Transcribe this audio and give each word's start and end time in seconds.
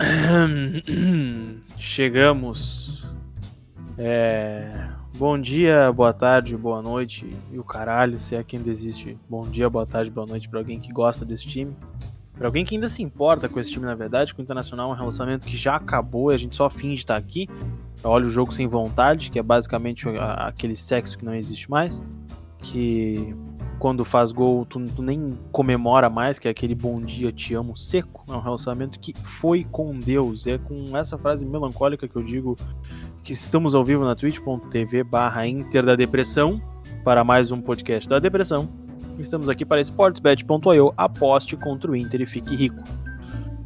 Chegamos. 1.78 3.06
É... 3.98 4.88
Bom 5.16 5.38
dia, 5.38 5.92
boa 5.92 6.14
tarde, 6.14 6.56
boa 6.56 6.80
noite 6.80 7.26
e 7.52 7.58
o 7.58 7.64
caralho, 7.64 8.18
se 8.18 8.34
é 8.34 8.42
que 8.42 8.56
ainda 8.56 8.70
existe 8.70 9.18
bom 9.28 9.42
dia, 9.42 9.68
boa 9.68 9.86
tarde, 9.86 10.10
boa 10.10 10.26
noite 10.26 10.48
para 10.48 10.58
alguém 10.58 10.80
que 10.80 10.90
gosta 10.90 11.26
desse 11.26 11.46
time. 11.46 11.76
Pra 12.32 12.48
alguém 12.48 12.64
que 12.64 12.74
ainda 12.74 12.88
se 12.88 13.02
importa 13.02 13.46
com 13.46 13.60
esse 13.60 13.70
time, 13.70 13.84
na 13.84 13.94
verdade, 13.94 14.32
com 14.32 14.40
o 14.40 14.42
Internacional 14.42 14.88
é 14.88 14.94
um 14.94 14.96
relacionamento 14.96 15.46
que 15.46 15.58
já 15.58 15.76
acabou 15.76 16.32
e 16.32 16.34
a 16.34 16.38
gente 16.38 16.56
só 16.56 16.70
finge 16.70 16.94
estar 16.94 17.16
aqui. 17.16 17.46
Olha 18.02 18.24
o 18.24 18.30
jogo 18.30 18.50
sem 18.50 18.66
vontade, 18.66 19.30
que 19.30 19.38
é 19.38 19.42
basicamente 19.42 20.06
aquele 20.38 20.74
sexo 20.74 21.18
que 21.18 21.24
não 21.26 21.34
existe 21.34 21.70
mais. 21.70 22.02
Que 22.62 23.36
quando 23.80 24.04
faz 24.04 24.30
gol, 24.30 24.66
tu, 24.66 24.78
tu, 24.94 25.02
nem 25.02 25.38
comemora 25.50 26.10
mais, 26.10 26.38
que 26.38 26.46
é 26.46 26.50
aquele 26.50 26.74
bom 26.74 27.00
dia, 27.00 27.32
te 27.32 27.54
amo 27.54 27.74
seco. 27.74 28.22
É 28.28 28.36
um 28.36 28.40
relacionamento 28.40 29.00
que 29.00 29.14
foi 29.24 29.64
com 29.64 29.98
Deus. 29.98 30.46
É 30.46 30.58
com 30.58 30.94
essa 30.94 31.16
frase 31.16 31.46
melancólica 31.46 32.06
que 32.06 32.14
eu 32.14 32.22
digo 32.22 32.56
que 33.24 33.32
estamos 33.32 33.74
ao 33.74 33.82
vivo 33.82 34.04
na 34.04 34.14
twitch.tv 34.14 35.02
barra 35.02 35.46
Inter 35.46 35.82
da 35.82 35.96
Depressão 35.96 36.60
para 37.02 37.24
mais 37.24 37.50
um 37.50 37.60
podcast 37.60 38.06
da 38.06 38.18
Depressão. 38.18 38.68
Estamos 39.18 39.48
aqui 39.48 39.64
para 39.64 39.80
sportsbet.io, 39.80 40.92
aposte 40.94 41.56
contra 41.56 41.90
o 41.90 41.96
Inter 41.96 42.20
e 42.20 42.26
fique 42.26 42.54
rico. 42.54 42.84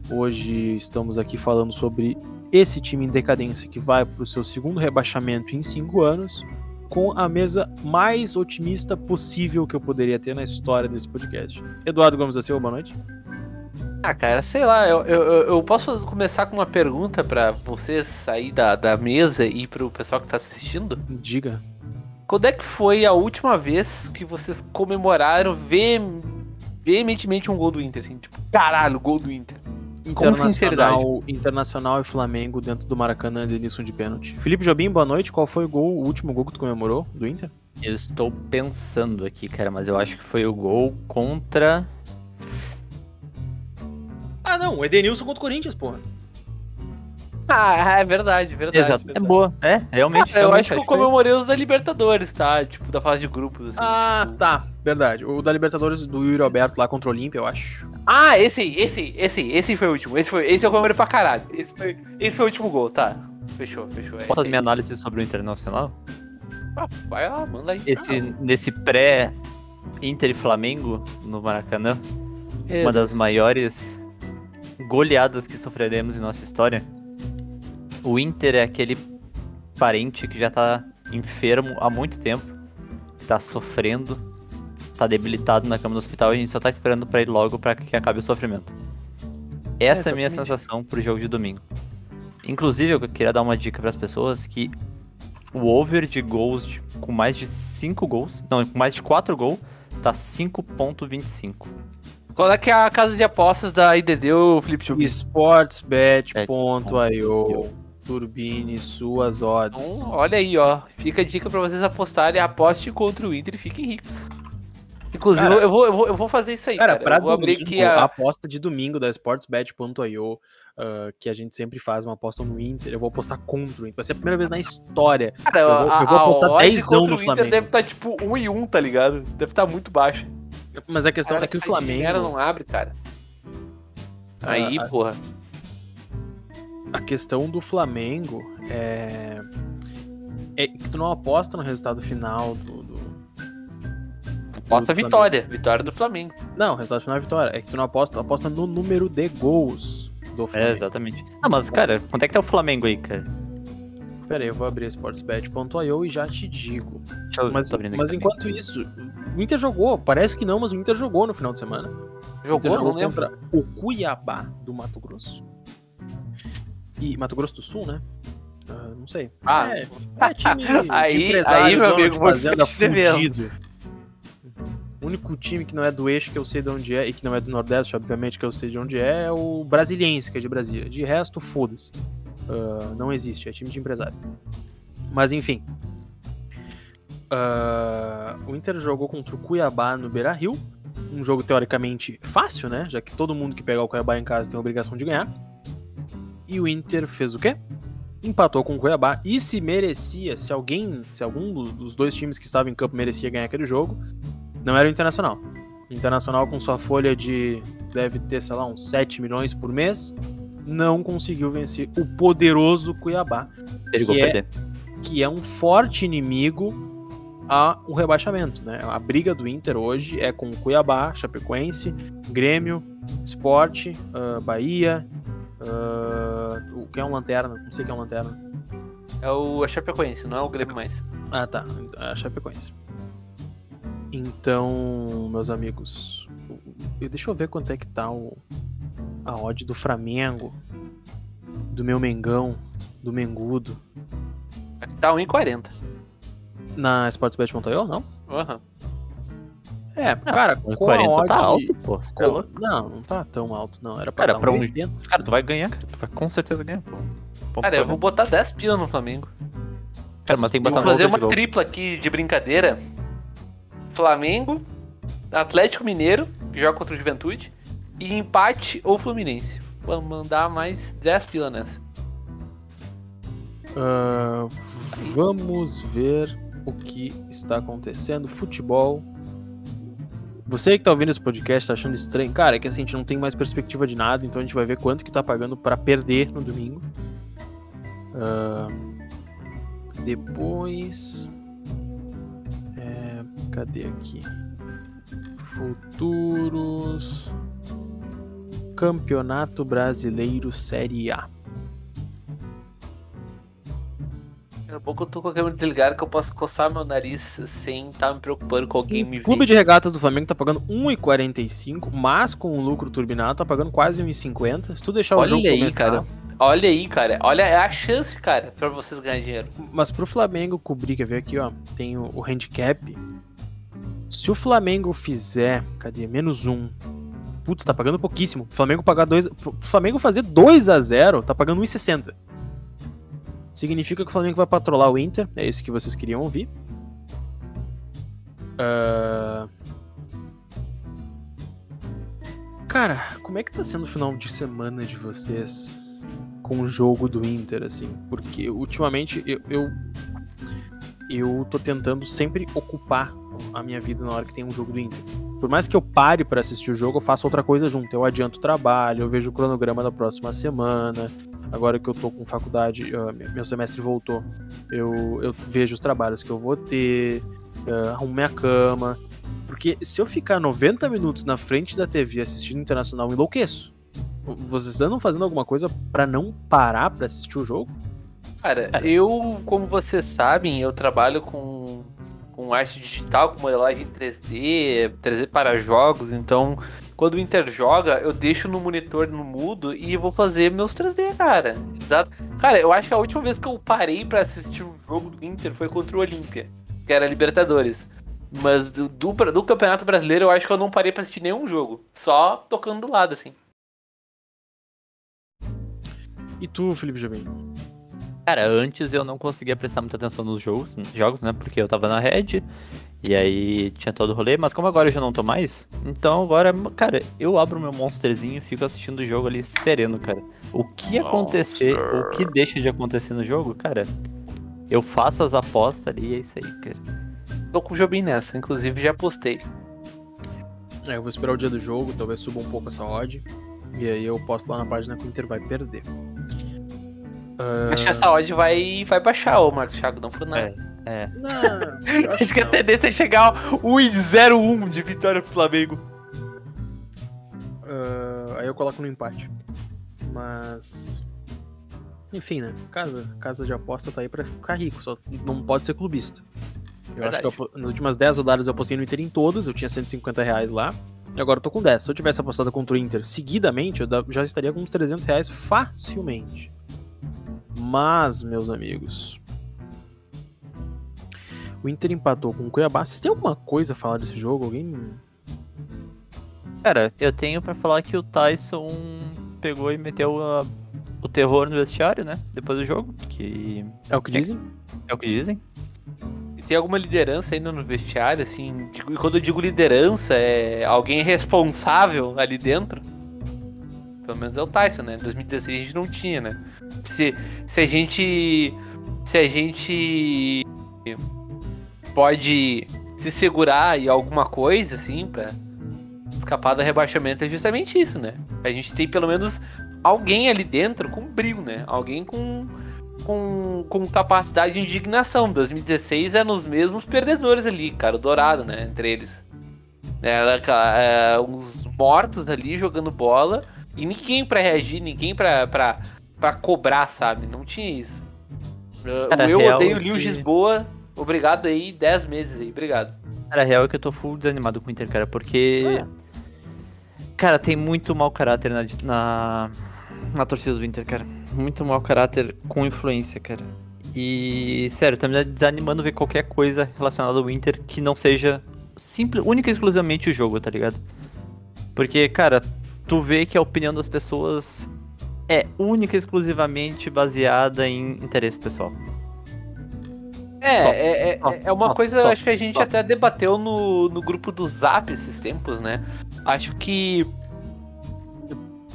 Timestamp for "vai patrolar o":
334.37-334.99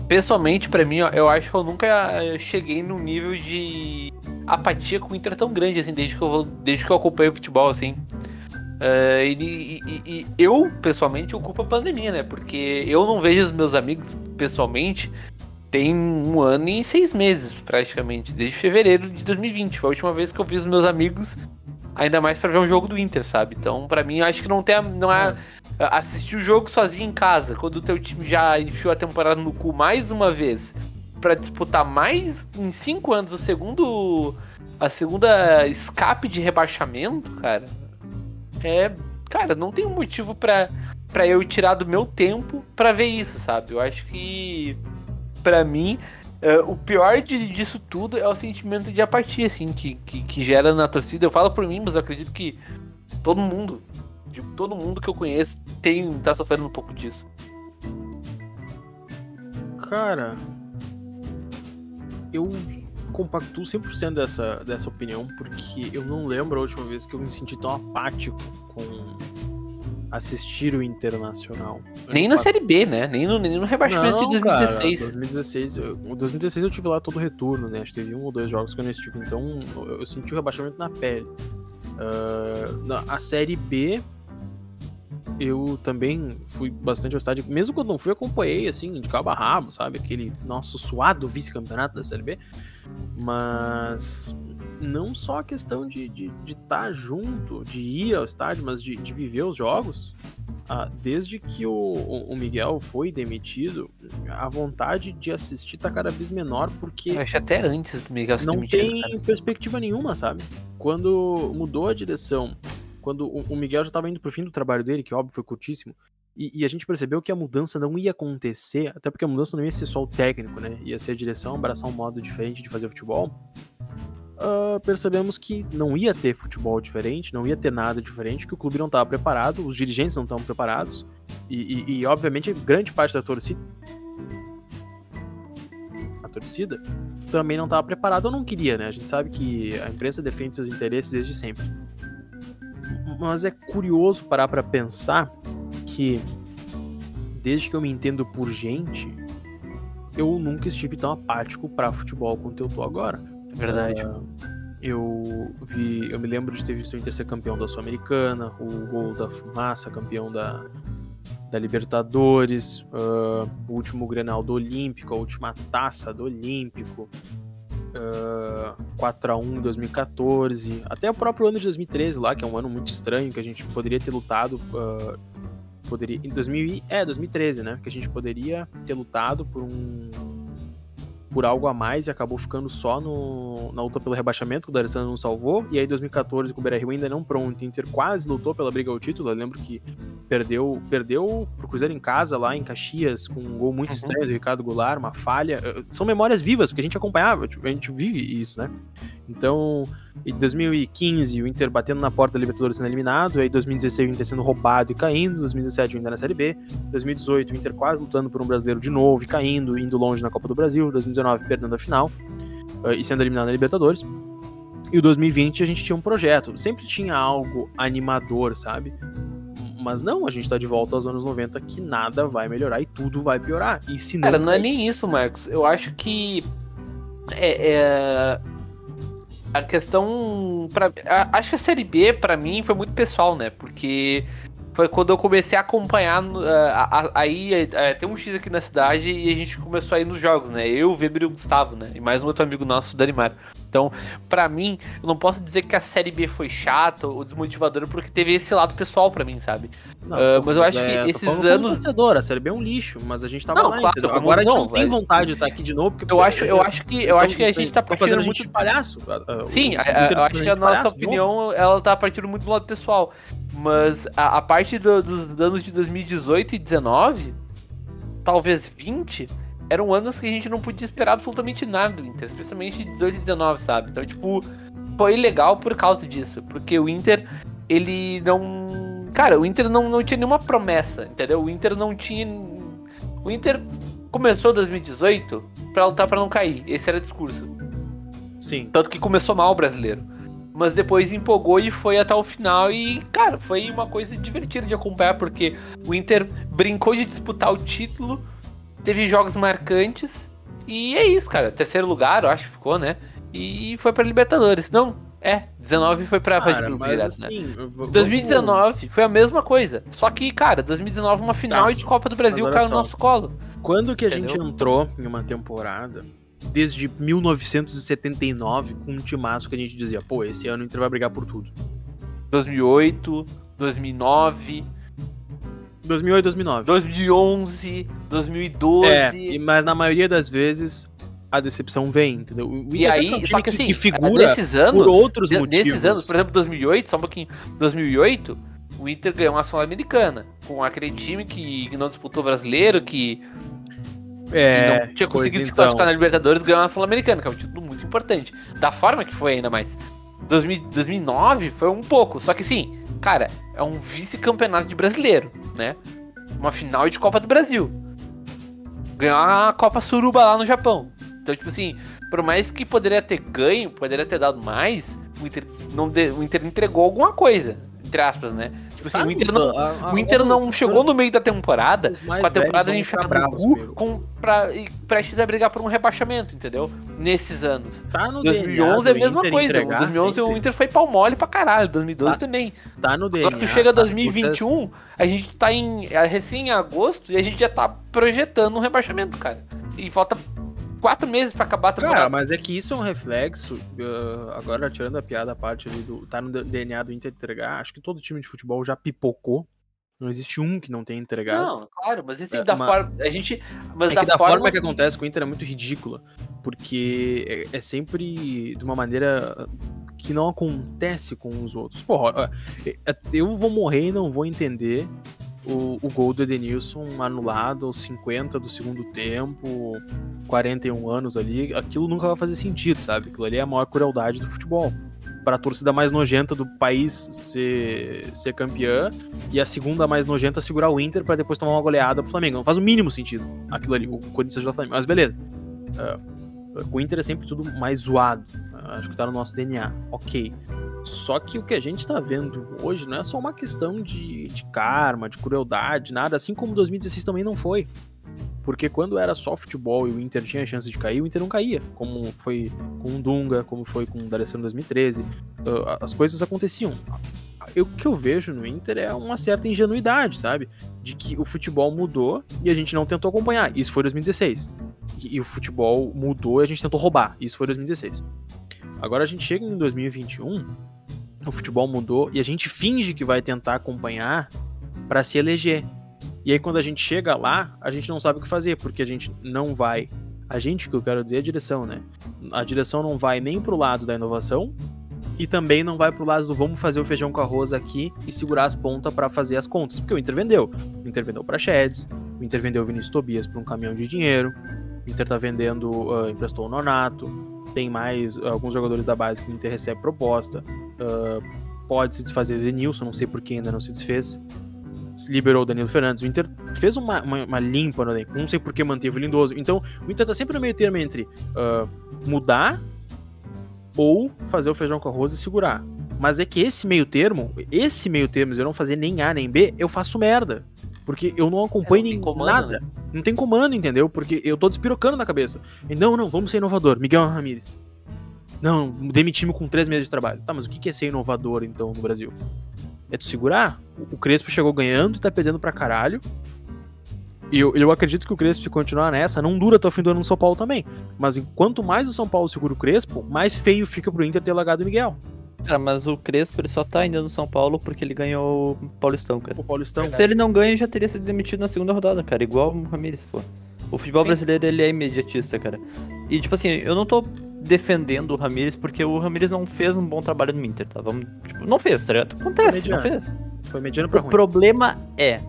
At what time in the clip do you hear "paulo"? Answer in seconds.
540.17-540.36, 542.08-542.28, 547.28-547.60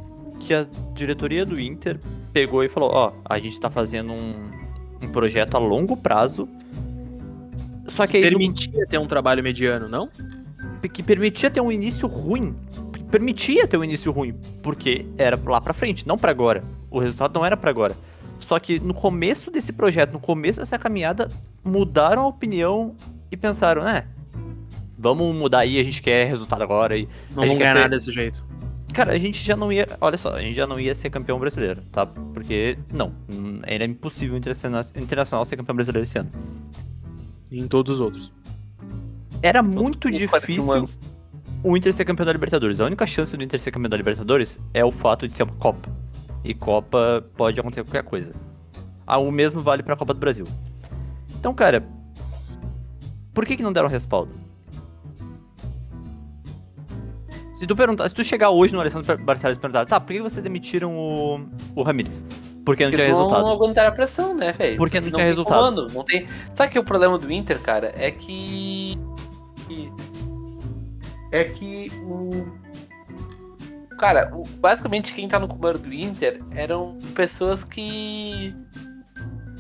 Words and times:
que 0.40 0.52
a 0.54 0.66
diretoria 0.94 1.44
do 1.46 1.58
Inter 1.60 1.98
pegou 2.32 2.62
e 2.64 2.68
falou, 2.68 2.90
ó, 2.92 3.12
a 3.24 3.38
gente 3.38 3.58
tá 3.60 3.70
fazendo 3.70 4.12
um, 4.12 4.34
um 5.02 5.08
projeto 5.08 5.54
a 5.56 5.58
longo 5.58 5.96
prazo, 5.96 6.48
só 7.86 8.06
que 8.06 8.16
aí 8.16 8.22
Permitia 8.22 8.86
ter 8.86 8.98
um 8.98 9.06
trabalho 9.06 9.42
mediano, 9.42 9.88
não? 9.88 10.08
que 10.92 11.02
permitia 11.02 11.50
ter 11.50 11.60
um 11.60 11.70
início 11.70 12.08
ruim. 12.08 12.54
permitia 13.10 13.66
ter 13.66 13.76
um 13.76 13.84
início 13.84 14.10
ruim, 14.10 14.34
porque 14.62 15.04
era 15.18 15.38
lá 15.44 15.60
pra 15.60 15.74
frente, 15.74 16.06
não 16.08 16.16
para 16.16 16.30
agora. 16.30 16.64
O 16.90 16.98
resultado 16.98 17.34
não 17.34 17.44
era 17.44 17.56
para 17.56 17.68
agora. 17.70 17.94
Só 18.50 18.58
que 18.58 18.80
no 18.80 18.92
começo 18.92 19.48
desse 19.48 19.72
projeto, 19.72 20.10
no 20.10 20.18
começo 20.18 20.58
dessa 20.58 20.76
caminhada, 20.76 21.30
mudaram 21.62 22.22
a 22.22 22.26
opinião 22.26 22.96
e 23.30 23.36
pensaram, 23.36 23.84
né? 23.84 24.08
Vamos 24.98 25.32
mudar 25.36 25.60
aí, 25.60 25.78
a 25.78 25.84
gente 25.84 26.02
quer 26.02 26.26
resultado 26.26 26.60
agora 26.60 26.98
e. 26.98 27.08
Não 27.28 27.44
vamos 27.44 27.54
ganhar 27.54 27.74
ser... 27.74 27.80
nada 27.82 27.96
desse 27.96 28.10
jeito. 28.10 28.44
Cara, 28.92 29.12
a 29.12 29.18
gente 29.18 29.44
já 29.44 29.54
não 29.54 29.70
ia. 29.70 29.86
Olha 30.00 30.18
só, 30.18 30.34
a 30.34 30.40
gente 30.40 30.56
já 30.56 30.66
não 30.66 30.80
ia 30.80 30.92
ser 30.96 31.10
campeão 31.10 31.38
brasileiro, 31.38 31.80
tá? 31.92 32.04
Porque, 32.04 32.76
não, 32.92 33.14
era 33.62 33.84
impossível 33.84 34.36
internacional 34.36 35.44
ser 35.44 35.56
campeão 35.56 35.76
brasileiro 35.76 36.02
esse 36.02 36.18
ano. 36.18 36.32
E 37.52 37.60
em 37.60 37.68
todos 37.68 37.92
os 37.92 38.00
outros. 38.00 38.32
Era 39.42 39.62
muito 39.62 40.10
difícil 40.10 40.86
o 41.62 41.76
Inter 41.76 41.94
ser 41.94 42.04
campeão 42.04 42.26
da 42.26 42.32
Libertadores. 42.32 42.80
A 42.80 42.86
única 42.86 43.06
chance 43.06 43.36
do 43.36 43.44
Inter 43.44 43.60
ser 43.60 43.70
campeão 43.70 43.90
da 43.90 43.96
Libertadores 43.96 44.58
é 44.74 44.84
o 44.84 44.90
fato 44.90 45.28
de 45.28 45.36
ser 45.36 45.44
uma 45.44 45.52
Copa. 45.52 45.88
E 46.42 46.54
Copa 46.54 47.24
pode 47.36 47.58
acontecer 47.60 47.84
qualquer 47.84 48.02
coisa. 48.02 48.32
Ah, 49.06 49.18
o 49.18 49.30
mesmo 49.30 49.60
vale 49.60 49.82
pra 49.82 49.96
Copa 49.96 50.14
do 50.14 50.20
Brasil. 50.20 50.46
Então, 51.38 51.54
cara, 51.54 51.86
por 53.34 53.44
que, 53.46 53.56
que 53.56 53.62
não 53.62 53.72
deram 53.72 53.88
respaldo? 53.88 54.32
Se 57.54 57.66
tu 57.66 57.76
perguntar, 57.76 58.08
se 58.08 58.14
tu 58.14 58.24
chegar 58.24 58.50
hoje 58.50 58.72
no 58.72 58.80
Alessandro 58.80 59.18
Barcelos 59.18 59.58
e 59.58 59.60
perguntar, 59.60 59.84
tá, 59.84 60.00
por 60.00 60.12
que 60.12 60.22
vocês 60.22 60.42
demitiram 60.42 60.96
o, 60.96 61.46
o 61.74 61.82
Ramires? 61.82 62.24
Porque 62.64 62.84
não 62.84 62.90
Porque 62.90 63.04
tinha 63.04 63.14
resultado. 63.14 63.42
não 63.42 63.52
aguentaram 63.52 63.88
a 63.88 63.92
pressão, 63.92 64.34
né, 64.34 64.52
velho? 64.52 64.76
Porque 64.78 64.98
não, 65.00 65.08
não 65.08 65.12
tinha 65.12 65.26
resultado. 65.26 65.74
Comando, 65.74 65.92
não 65.92 66.04
tem... 66.04 66.26
Sabe 66.54 66.72
que 66.72 66.78
o 66.78 66.84
problema 66.84 67.18
do 67.18 67.30
Inter, 67.30 67.60
cara, 67.60 67.92
é 67.96 68.10
que. 68.10 68.98
É 71.32 71.44
que 71.44 71.90
o. 72.04 72.46
Cara, 74.00 74.30
o... 74.34 74.46
basicamente 74.46 75.12
quem 75.12 75.28
tá 75.28 75.38
no 75.38 75.46
comando 75.46 75.78
do 75.78 75.92
Inter 75.92 76.40
eram 76.52 76.98
pessoas 77.14 77.62
que. 77.62 78.54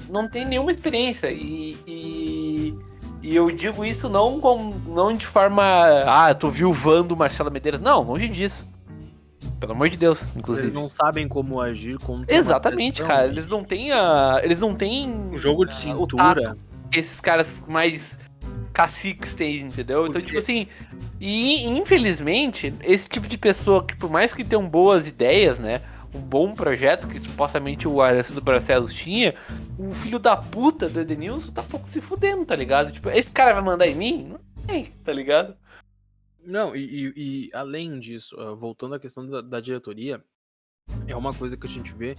Não 0.08 0.26
tem 0.26 0.46
nenhuma 0.46 0.72
experiência. 0.72 1.30
E, 1.30 1.76
e 1.86 2.74
e 3.22 3.36
eu 3.36 3.50
digo 3.50 3.84
isso 3.84 4.08
não, 4.08 4.40
com, 4.40 4.72
não 4.86 5.14
de 5.14 5.26
forma. 5.26 5.62
Ah, 6.06 6.34
tô 6.34 6.48
viuvando 6.48 7.14
o 7.14 7.16
Marcelo 7.16 7.50
Medeiros. 7.50 7.78
Não, 7.78 8.02
longe 8.02 8.26
disso. 8.28 8.66
Pelo 9.58 9.72
amor 9.72 9.90
de 9.90 9.98
Deus, 9.98 10.26
inclusive. 10.34 10.68
Eles 10.68 10.72
não 10.72 10.88
sabem 10.88 11.28
como 11.28 11.60
agir 11.60 11.98
contra 11.98 12.34
Exatamente, 12.34 13.02
cara. 13.02 13.26
Eles 13.26 13.46
não 13.46 13.62
têm 13.62 13.92
a. 13.92 14.40
Eles 14.42 14.58
não 14.60 14.74
têm. 14.74 15.28
O 15.32 15.36
jogo 15.36 15.66
de 15.66 15.74
cintura. 15.74 16.56
esses 16.90 17.20
caras 17.20 17.62
mais 17.68 18.18
caciques 18.72 19.34
têm, 19.34 19.60
entendeu? 19.60 20.06
Então, 20.06 20.22
tipo 20.22 20.38
assim. 20.38 20.66
E 21.20 21.66
infelizmente, 21.66 22.74
esse 22.82 23.08
tipo 23.08 23.28
de 23.28 23.36
pessoa 23.36 23.86
que, 23.86 23.94
por 23.94 24.10
mais 24.10 24.32
que 24.32 24.42
tenham 24.42 24.66
boas 24.66 25.06
ideias, 25.06 25.58
né? 25.58 25.82
um 26.14 26.20
bom 26.20 26.54
projeto 26.54 27.06
que 27.06 27.18
supostamente 27.18 27.86
o 27.86 28.00
Alessandro 28.00 28.42
Barcelos 28.42 28.92
tinha, 28.92 29.34
o 29.78 29.92
filho 29.92 30.18
da 30.18 30.36
puta 30.36 30.88
do 30.88 31.00
Edenilson 31.00 31.52
tá 31.52 31.62
pouco 31.62 31.88
se 31.88 32.00
fudendo, 32.00 32.44
tá 32.44 32.56
ligado? 32.56 32.90
Tipo, 32.90 33.10
esse 33.10 33.32
cara 33.32 33.52
vai 33.52 33.62
mandar 33.62 33.86
em 33.86 33.94
mim? 33.94 34.24
Não 34.28 34.40
tem, 34.66 34.86
tá 35.04 35.12
ligado? 35.12 35.56
Não, 36.44 36.74
e, 36.74 36.80
e, 36.80 37.12
e 37.16 37.50
além 37.52 37.98
disso, 38.00 38.36
voltando 38.56 38.94
à 38.94 39.00
questão 39.00 39.26
da, 39.26 39.40
da, 39.40 39.60
diretoria, 39.60 40.22
é 41.06 41.14
uma 41.14 41.34
coisa 41.34 41.56
que 41.56 41.66
a 41.66 41.70
gente 41.70 41.92
vê 41.92 42.16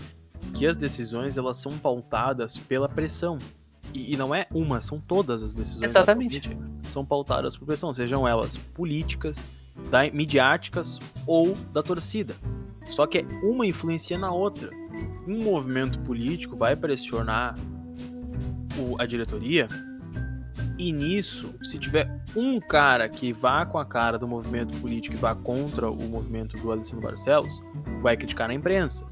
que 0.56 0.66
as 0.66 0.78
decisões 0.78 1.38
elas 1.38 1.58
são 1.58 1.78
pautadas 1.78 2.58
pela 2.58 2.88
pressão. 2.88 3.38
E, 3.93 4.13
e 4.13 4.17
não 4.17 4.34
é 4.34 4.45
uma, 4.54 4.82
são 4.82 4.99
todas 4.99 5.43
as 5.43 5.56
decisões. 5.56 5.84
Exatamente. 5.84 6.58
São 6.84 7.06
pautadas 7.06 7.56
por 7.56 7.65
pressão, 7.65 7.93
sejam 7.93 8.27
elas 8.27 8.58
políticas, 8.58 9.45
da, 9.89 10.10
midiáticas 10.12 10.99
ou 11.25 11.56
da 11.71 11.82
torcida. 11.82 12.36
Só 12.86 13.06
que 13.06 13.25
uma 13.43 13.65
influencia 13.65 14.17
na 14.17 14.32
outra. 14.32 14.69
Um 15.27 15.43
movimento 15.43 15.99
político 15.99 16.56
vai 16.56 16.75
pressionar 16.75 17.56
o, 18.77 19.01
a 19.01 19.06
diretoria 19.06 19.67
e 20.77 20.91
nisso, 20.91 21.54
se 21.62 21.77
tiver 21.77 22.10
um 22.36 22.60
cara 22.60 23.08
que 23.08 23.32
vá 23.32 23.65
com 23.65 23.77
a 23.77 23.86
cara 23.86 24.17
do 24.17 24.27
movimento 24.27 24.75
político 24.80 25.15
e 25.15 25.19
vá 25.19 25.36
contra 25.36 25.89
o 25.89 26.10
movimento 26.10 26.58
do 26.58 26.71
Alessandro 26.71 27.06
Barcelos, 27.06 27.62
vai 28.01 28.17
criticar 28.17 28.47
na 28.47 28.54
imprensa. 28.56 29.06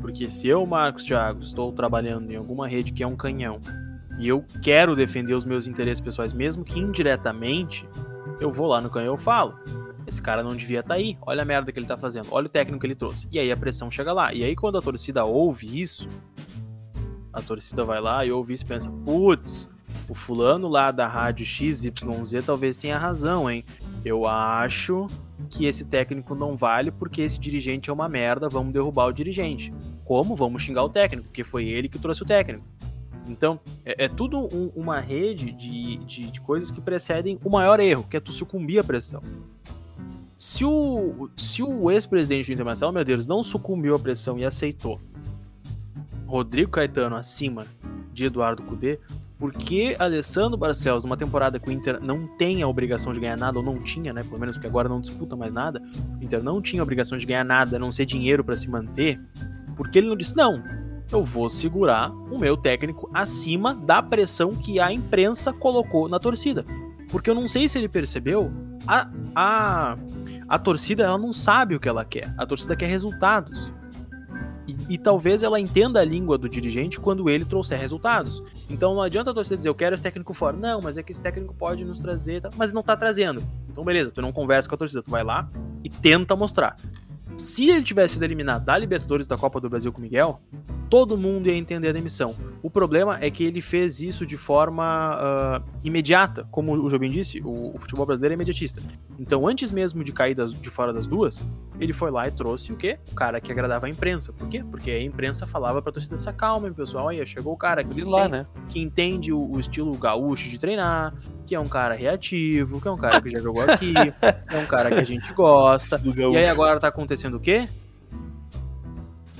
Porque 0.00 0.28
se 0.30 0.48
eu, 0.48 0.66
Marcos 0.66 1.04
Thiago, 1.04 1.42
estou 1.42 1.72
trabalhando 1.72 2.32
em 2.32 2.36
alguma 2.36 2.66
rede 2.66 2.92
que 2.92 3.04
é 3.04 3.06
um 3.06 3.16
canhão 3.16 3.60
e 4.18 4.28
eu 4.28 4.44
quero 4.62 4.94
defender 4.94 5.34
os 5.34 5.44
meus 5.44 5.66
interesses 5.66 6.00
pessoais, 6.00 6.32
mesmo 6.32 6.64
que 6.64 6.78
indiretamente, 6.78 7.88
eu 8.40 8.50
vou 8.50 8.66
lá 8.66 8.80
no 8.80 8.90
canhão 8.90 9.12
e 9.12 9.14
eu 9.14 9.18
falo. 9.18 9.58
Esse 10.06 10.22
cara 10.22 10.42
não 10.42 10.54
devia 10.54 10.80
estar 10.80 10.90
tá 10.90 10.94
aí. 10.94 11.18
Olha 11.22 11.42
a 11.42 11.44
merda 11.44 11.72
que 11.72 11.78
ele 11.78 11.86
tá 11.86 11.98
fazendo. 11.98 12.28
Olha 12.30 12.46
o 12.46 12.48
técnico 12.48 12.80
que 12.80 12.86
ele 12.86 12.94
trouxe. 12.94 13.26
E 13.30 13.38
aí 13.38 13.50
a 13.50 13.56
pressão 13.56 13.90
chega 13.90 14.12
lá. 14.12 14.32
E 14.32 14.44
aí 14.44 14.54
quando 14.54 14.78
a 14.78 14.82
torcida 14.82 15.24
ouve 15.24 15.80
isso, 15.80 16.08
a 17.32 17.42
torcida 17.42 17.84
vai 17.84 18.00
lá 18.00 18.24
e 18.24 18.30
ouve 18.30 18.54
isso 18.54 18.62
e 18.64 18.66
pensa: 18.66 18.90
putz, 19.04 19.68
o 20.08 20.14
fulano 20.14 20.68
lá 20.68 20.92
da 20.92 21.08
rádio 21.08 21.44
XYZ 21.44 21.92
talvez 22.44 22.76
tenha 22.76 22.96
razão, 22.96 23.50
hein? 23.50 23.64
Eu 24.04 24.26
acho 24.26 25.06
que 25.50 25.66
esse 25.66 25.84
técnico 25.84 26.34
não 26.34 26.56
vale 26.56 26.90
porque 26.90 27.22
esse 27.22 27.38
dirigente 27.38 27.90
é 27.90 27.92
uma 27.92 28.08
merda, 28.08 28.48
vamos 28.48 28.72
derrubar 28.72 29.06
o 29.06 29.12
dirigente. 29.12 29.74
Como? 30.04 30.36
Vamos 30.36 30.62
xingar 30.62 30.84
o 30.84 30.88
técnico, 30.88 31.26
porque 31.28 31.42
foi 31.42 31.66
ele 31.66 31.88
que 31.88 31.98
trouxe 31.98 32.22
o 32.22 32.26
técnico. 32.26 32.64
Então, 33.28 33.60
é, 33.84 34.04
é 34.04 34.08
tudo 34.08 34.38
um, 34.38 34.70
uma 34.74 35.00
rede 35.00 35.52
de, 35.52 35.96
de, 35.98 36.30
de, 36.30 36.40
coisas 36.40 36.70
que 36.70 36.80
precedem 36.80 37.38
o 37.44 37.50
maior 37.50 37.80
erro, 37.80 38.04
que 38.08 38.16
é 38.16 38.20
tu 38.20 38.32
sucumbir 38.32 38.78
à 38.78 38.84
pressão. 38.84 39.22
Se 40.36 40.64
o, 40.64 41.30
se 41.36 41.62
o 41.62 41.90
ex-presidente 41.90 42.46
do 42.46 42.52
Internacional, 42.52 42.92
meu 42.92 43.04
Deus, 43.04 43.26
não 43.26 43.42
sucumbiu 43.42 43.94
à 43.94 43.98
pressão 43.98 44.38
e 44.38 44.44
aceitou 44.44 45.00
Rodrigo 46.26 46.72
Caetano 46.72 47.16
acima 47.16 47.66
de 48.12 48.24
Eduardo 48.26 48.62
Cudê, 48.62 48.98
por 49.38 49.52
que 49.52 49.94
Alessandro 49.98 50.56
Barcelos, 50.56 51.04
numa 51.04 51.16
temporada 51.16 51.60
que 51.60 51.68
o 51.68 51.72
Inter 51.72 52.00
não 52.00 52.26
tem 52.26 52.62
a 52.62 52.68
obrigação 52.68 53.12
de 53.12 53.20
ganhar 53.20 53.36
nada, 53.36 53.58
ou 53.58 53.64
não 53.64 53.82
tinha, 53.82 54.12
né? 54.12 54.22
Pelo 54.22 54.38
menos 54.38 54.56
porque 54.56 54.66
agora 54.66 54.88
não 54.88 55.00
disputa 55.00 55.36
mais 55.36 55.52
nada, 55.52 55.82
o 56.18 56.24
Inter 56.24 56.42
não 56.42 56.60
tinha 56.62 56.80
a 56.80 56.84
obrigação 56.84 57.18
de 57.18 57.26
ganhar 57.26 57.44
nada, 57.44 57.76
a 57.76 57.78
não 57.78 57.92
ser 57.92 58.06
dinheiro 58.06 58.42
para 58.42 58.56
se 58.56 58.68
manter, 58.68 59.20
porque 59.76 59.98
ele 59.98 60.08
não 60.08 60.16
disse, 60.16 60.34
não, 60.34 60.62
eu 61.10 61.24
vou 61.24 61.48
segurar 61.48 62.10
o 62.10 62.38
meu 62.38 62.56
técnico 62.56 63.08
acima 63.14 63.74
da 63.74 64.02
pressão 64.02 64.54
que 64.54 64.80
a 64.80 64.92
imprensa 64.92 65.52
colocou 65.52 66.08
na 66.08 66.18
torcida. 66.18 66.64
Porque 67.08 67.30
eu 67.30 67.34
não 67.34 67.46
sei 67.46 67.68
se 67.68 67.78
ele 67.78 67.88
percebeu, 67.88 68.50
a, 68.86 69.08
a, 69.34 69.96
a 70.48 70.58
torcida 70.58 71.04
ela 71.04 71.18
não 71.18 71.32
sabe 71.32 71.74
o 71.74 71.80
que 71.80 71.88
ela 71.88 72.04
quer. 72.04 72.34
A 72.36 72.44
torcida 72.44 72.74
quer 72.74 72.86
resultados. 72.86 73.72
E, 74.66 74.94
e, 74.94 74.98
talvez 74.98 75.44
ela 75.44 75.60
entenda 75.60 76.00
a 76.00 76.04
língua 76.04 76.36
do 76.36 76.48
dirigente 76.48 76.98
quando 76.98 77.30
ele 77.30 77.44
trouxer 77.44 77.78
resultados. 77.78 78.42
Então 78.68 78.94
não 78.94 79.02
adianta 79.02 79.30
a 79.30 79.34
torcida 79.34 79.56
dizer, 79.56 79.68
eu 79.68 79.74
quero 79.76 79.94
esse 79.94 80.02
técnico 80.02 80.34
fora. 80.34 80.56
Não, 80.56 80.80
mas 80.80 80.98
é 80.98 81.04
que 81.04 81.12
esse 81.12 81.22
técnico 81.22 81.54
pode 81.54 81.84
nos 81.84 82.00
trazer, 82.00 82.40
tá? 82.40 82.50
mas 82.56 82.72
não 82.72 82.82
tá 82.82 82.96
trazendo. 82.96 83.44
Então 83.70 83.84
beleza, 83.84 84.10
tu 84.10 84.20
não 84.20 84.32
conversa 84.32 84.68
com 84.68 84.74
a 84.74 84.78
torcida, 84.78 85.04
tu 85.04 85.10
vai 85.10 85.22
lá 85.22 85.48
e 85.84 85.88
tenta 85.88 86.34
mostrar. 86.34 86.76
Se 87.36 87.68
ele 87.68 87.82
tivesse 87.82 88.14
sido 88.14 88.22
eliminado 88.22 88.64
da 88.64 88.78
Libertadores 88.78 89.26
da 89.26 89.36
Copa 89.36 89.60
do 89.60 89.68
Brasil 89.68 89.92
com 89.92 89.98
o 89.98 90.02
Miguel, 90.02 90.40
todo 90.88 91.18
mundo 91.18 91.48
ia 91.48 91.54
entender 91.54 91.88
a 91.88 91.92
demissão. 91.92 92.34
O 92.62 92.70
problema 92.70 93.18
é 93.20 93.30
que 93.30 93.44
ele 93.44 93.60
fez 93.60 94.00
isso 94.00 94.24
de 94.24 94.36
forma 94.36 95.62
uh, 95.62 95.70
imediata, 95.84 96.46
como 96.50 96.72
o 96.72 96.88
Jobim 96.88 97.10
disse, 97.10 97.40
o, 97.40 97.74
o, 97.74 97.78
futebol 97.78 98.06
brasileiro 98.06 98.32
é 98.32 98.36
imediatista. 98.36 98.80
Então, 99.18 99.46
antes 99.46 99.70
mesmo 99.70 100.02
de 100.02 100.12
cair 100.12 100.34
das, 100.34 100.52
de 100.52 100.70
fora 100.70 100.92
das 100.92 101.06
duas, 101.06 101.44
ele 101.78 101.92
foi 101.92 102.10
lá 102.10 102.26
e 102.26 102.30
trouxe 102.30 102.72
o 102.72 102.76
quê? 102.76 102.98
O 103.12 103.14
cara 103.14 103.40
que 103.40 103.52
agradava 103.52 103.86
a 103.86 103.90
imprensa. 103.90 104.32
Por 104.32 104.48
quê? 104.48 104.64
Porque 104.68 104.90
a 104.90 105.02
imprensa 105.02 105.46
falava 105.46 105.82
pra 105.82 105.92
torcida 105.92 106.16
se 106.18 106.28
acalma, 106.28 106.70
pessoal. 106.70 107.08
Aí 107.08 107.24
chegou 107.26 107.52
o 107.52 107.56
cara 107.56 107.84
que, 107.84 108.02
lá, 108.04 108.28
né? 108.28 108.46
que 108.68 108.80
entende 108.80 109.32
o, 109.32 109.52
o, 109.52 109.60
estilo 109.60 109.92
gaúcho 109.96 110.48
de 110.48 110.58
treinar, 110.58 111.14
que 111.46 111.54
é 111.54 111.60
um 111.60 111.68
cara 111.68 111.94
reativo, 111.94 112.80
que 112.80 112.88
é 112.88 112.90
um 112.90 112.96
cara 112.96 113.20
que 113.20 113.28
já 113.28 113.40
jogou 113.40 113.62
aqui, 113.62 113.94
é 114.50 114.58
um 114.58 114.66
cara 114.66 114.90
que 114.90 115.00
a 115.00 115.04
gente 115.04 115.32
gosta. 115.32 116.00
E 116.04 116.36
aí 116.36 116.48
agora 116.48 116.80
tá 116.80 116.88
acontecendo 116.88 117.25
o 117.34 117.40
quê? 117.40 117.68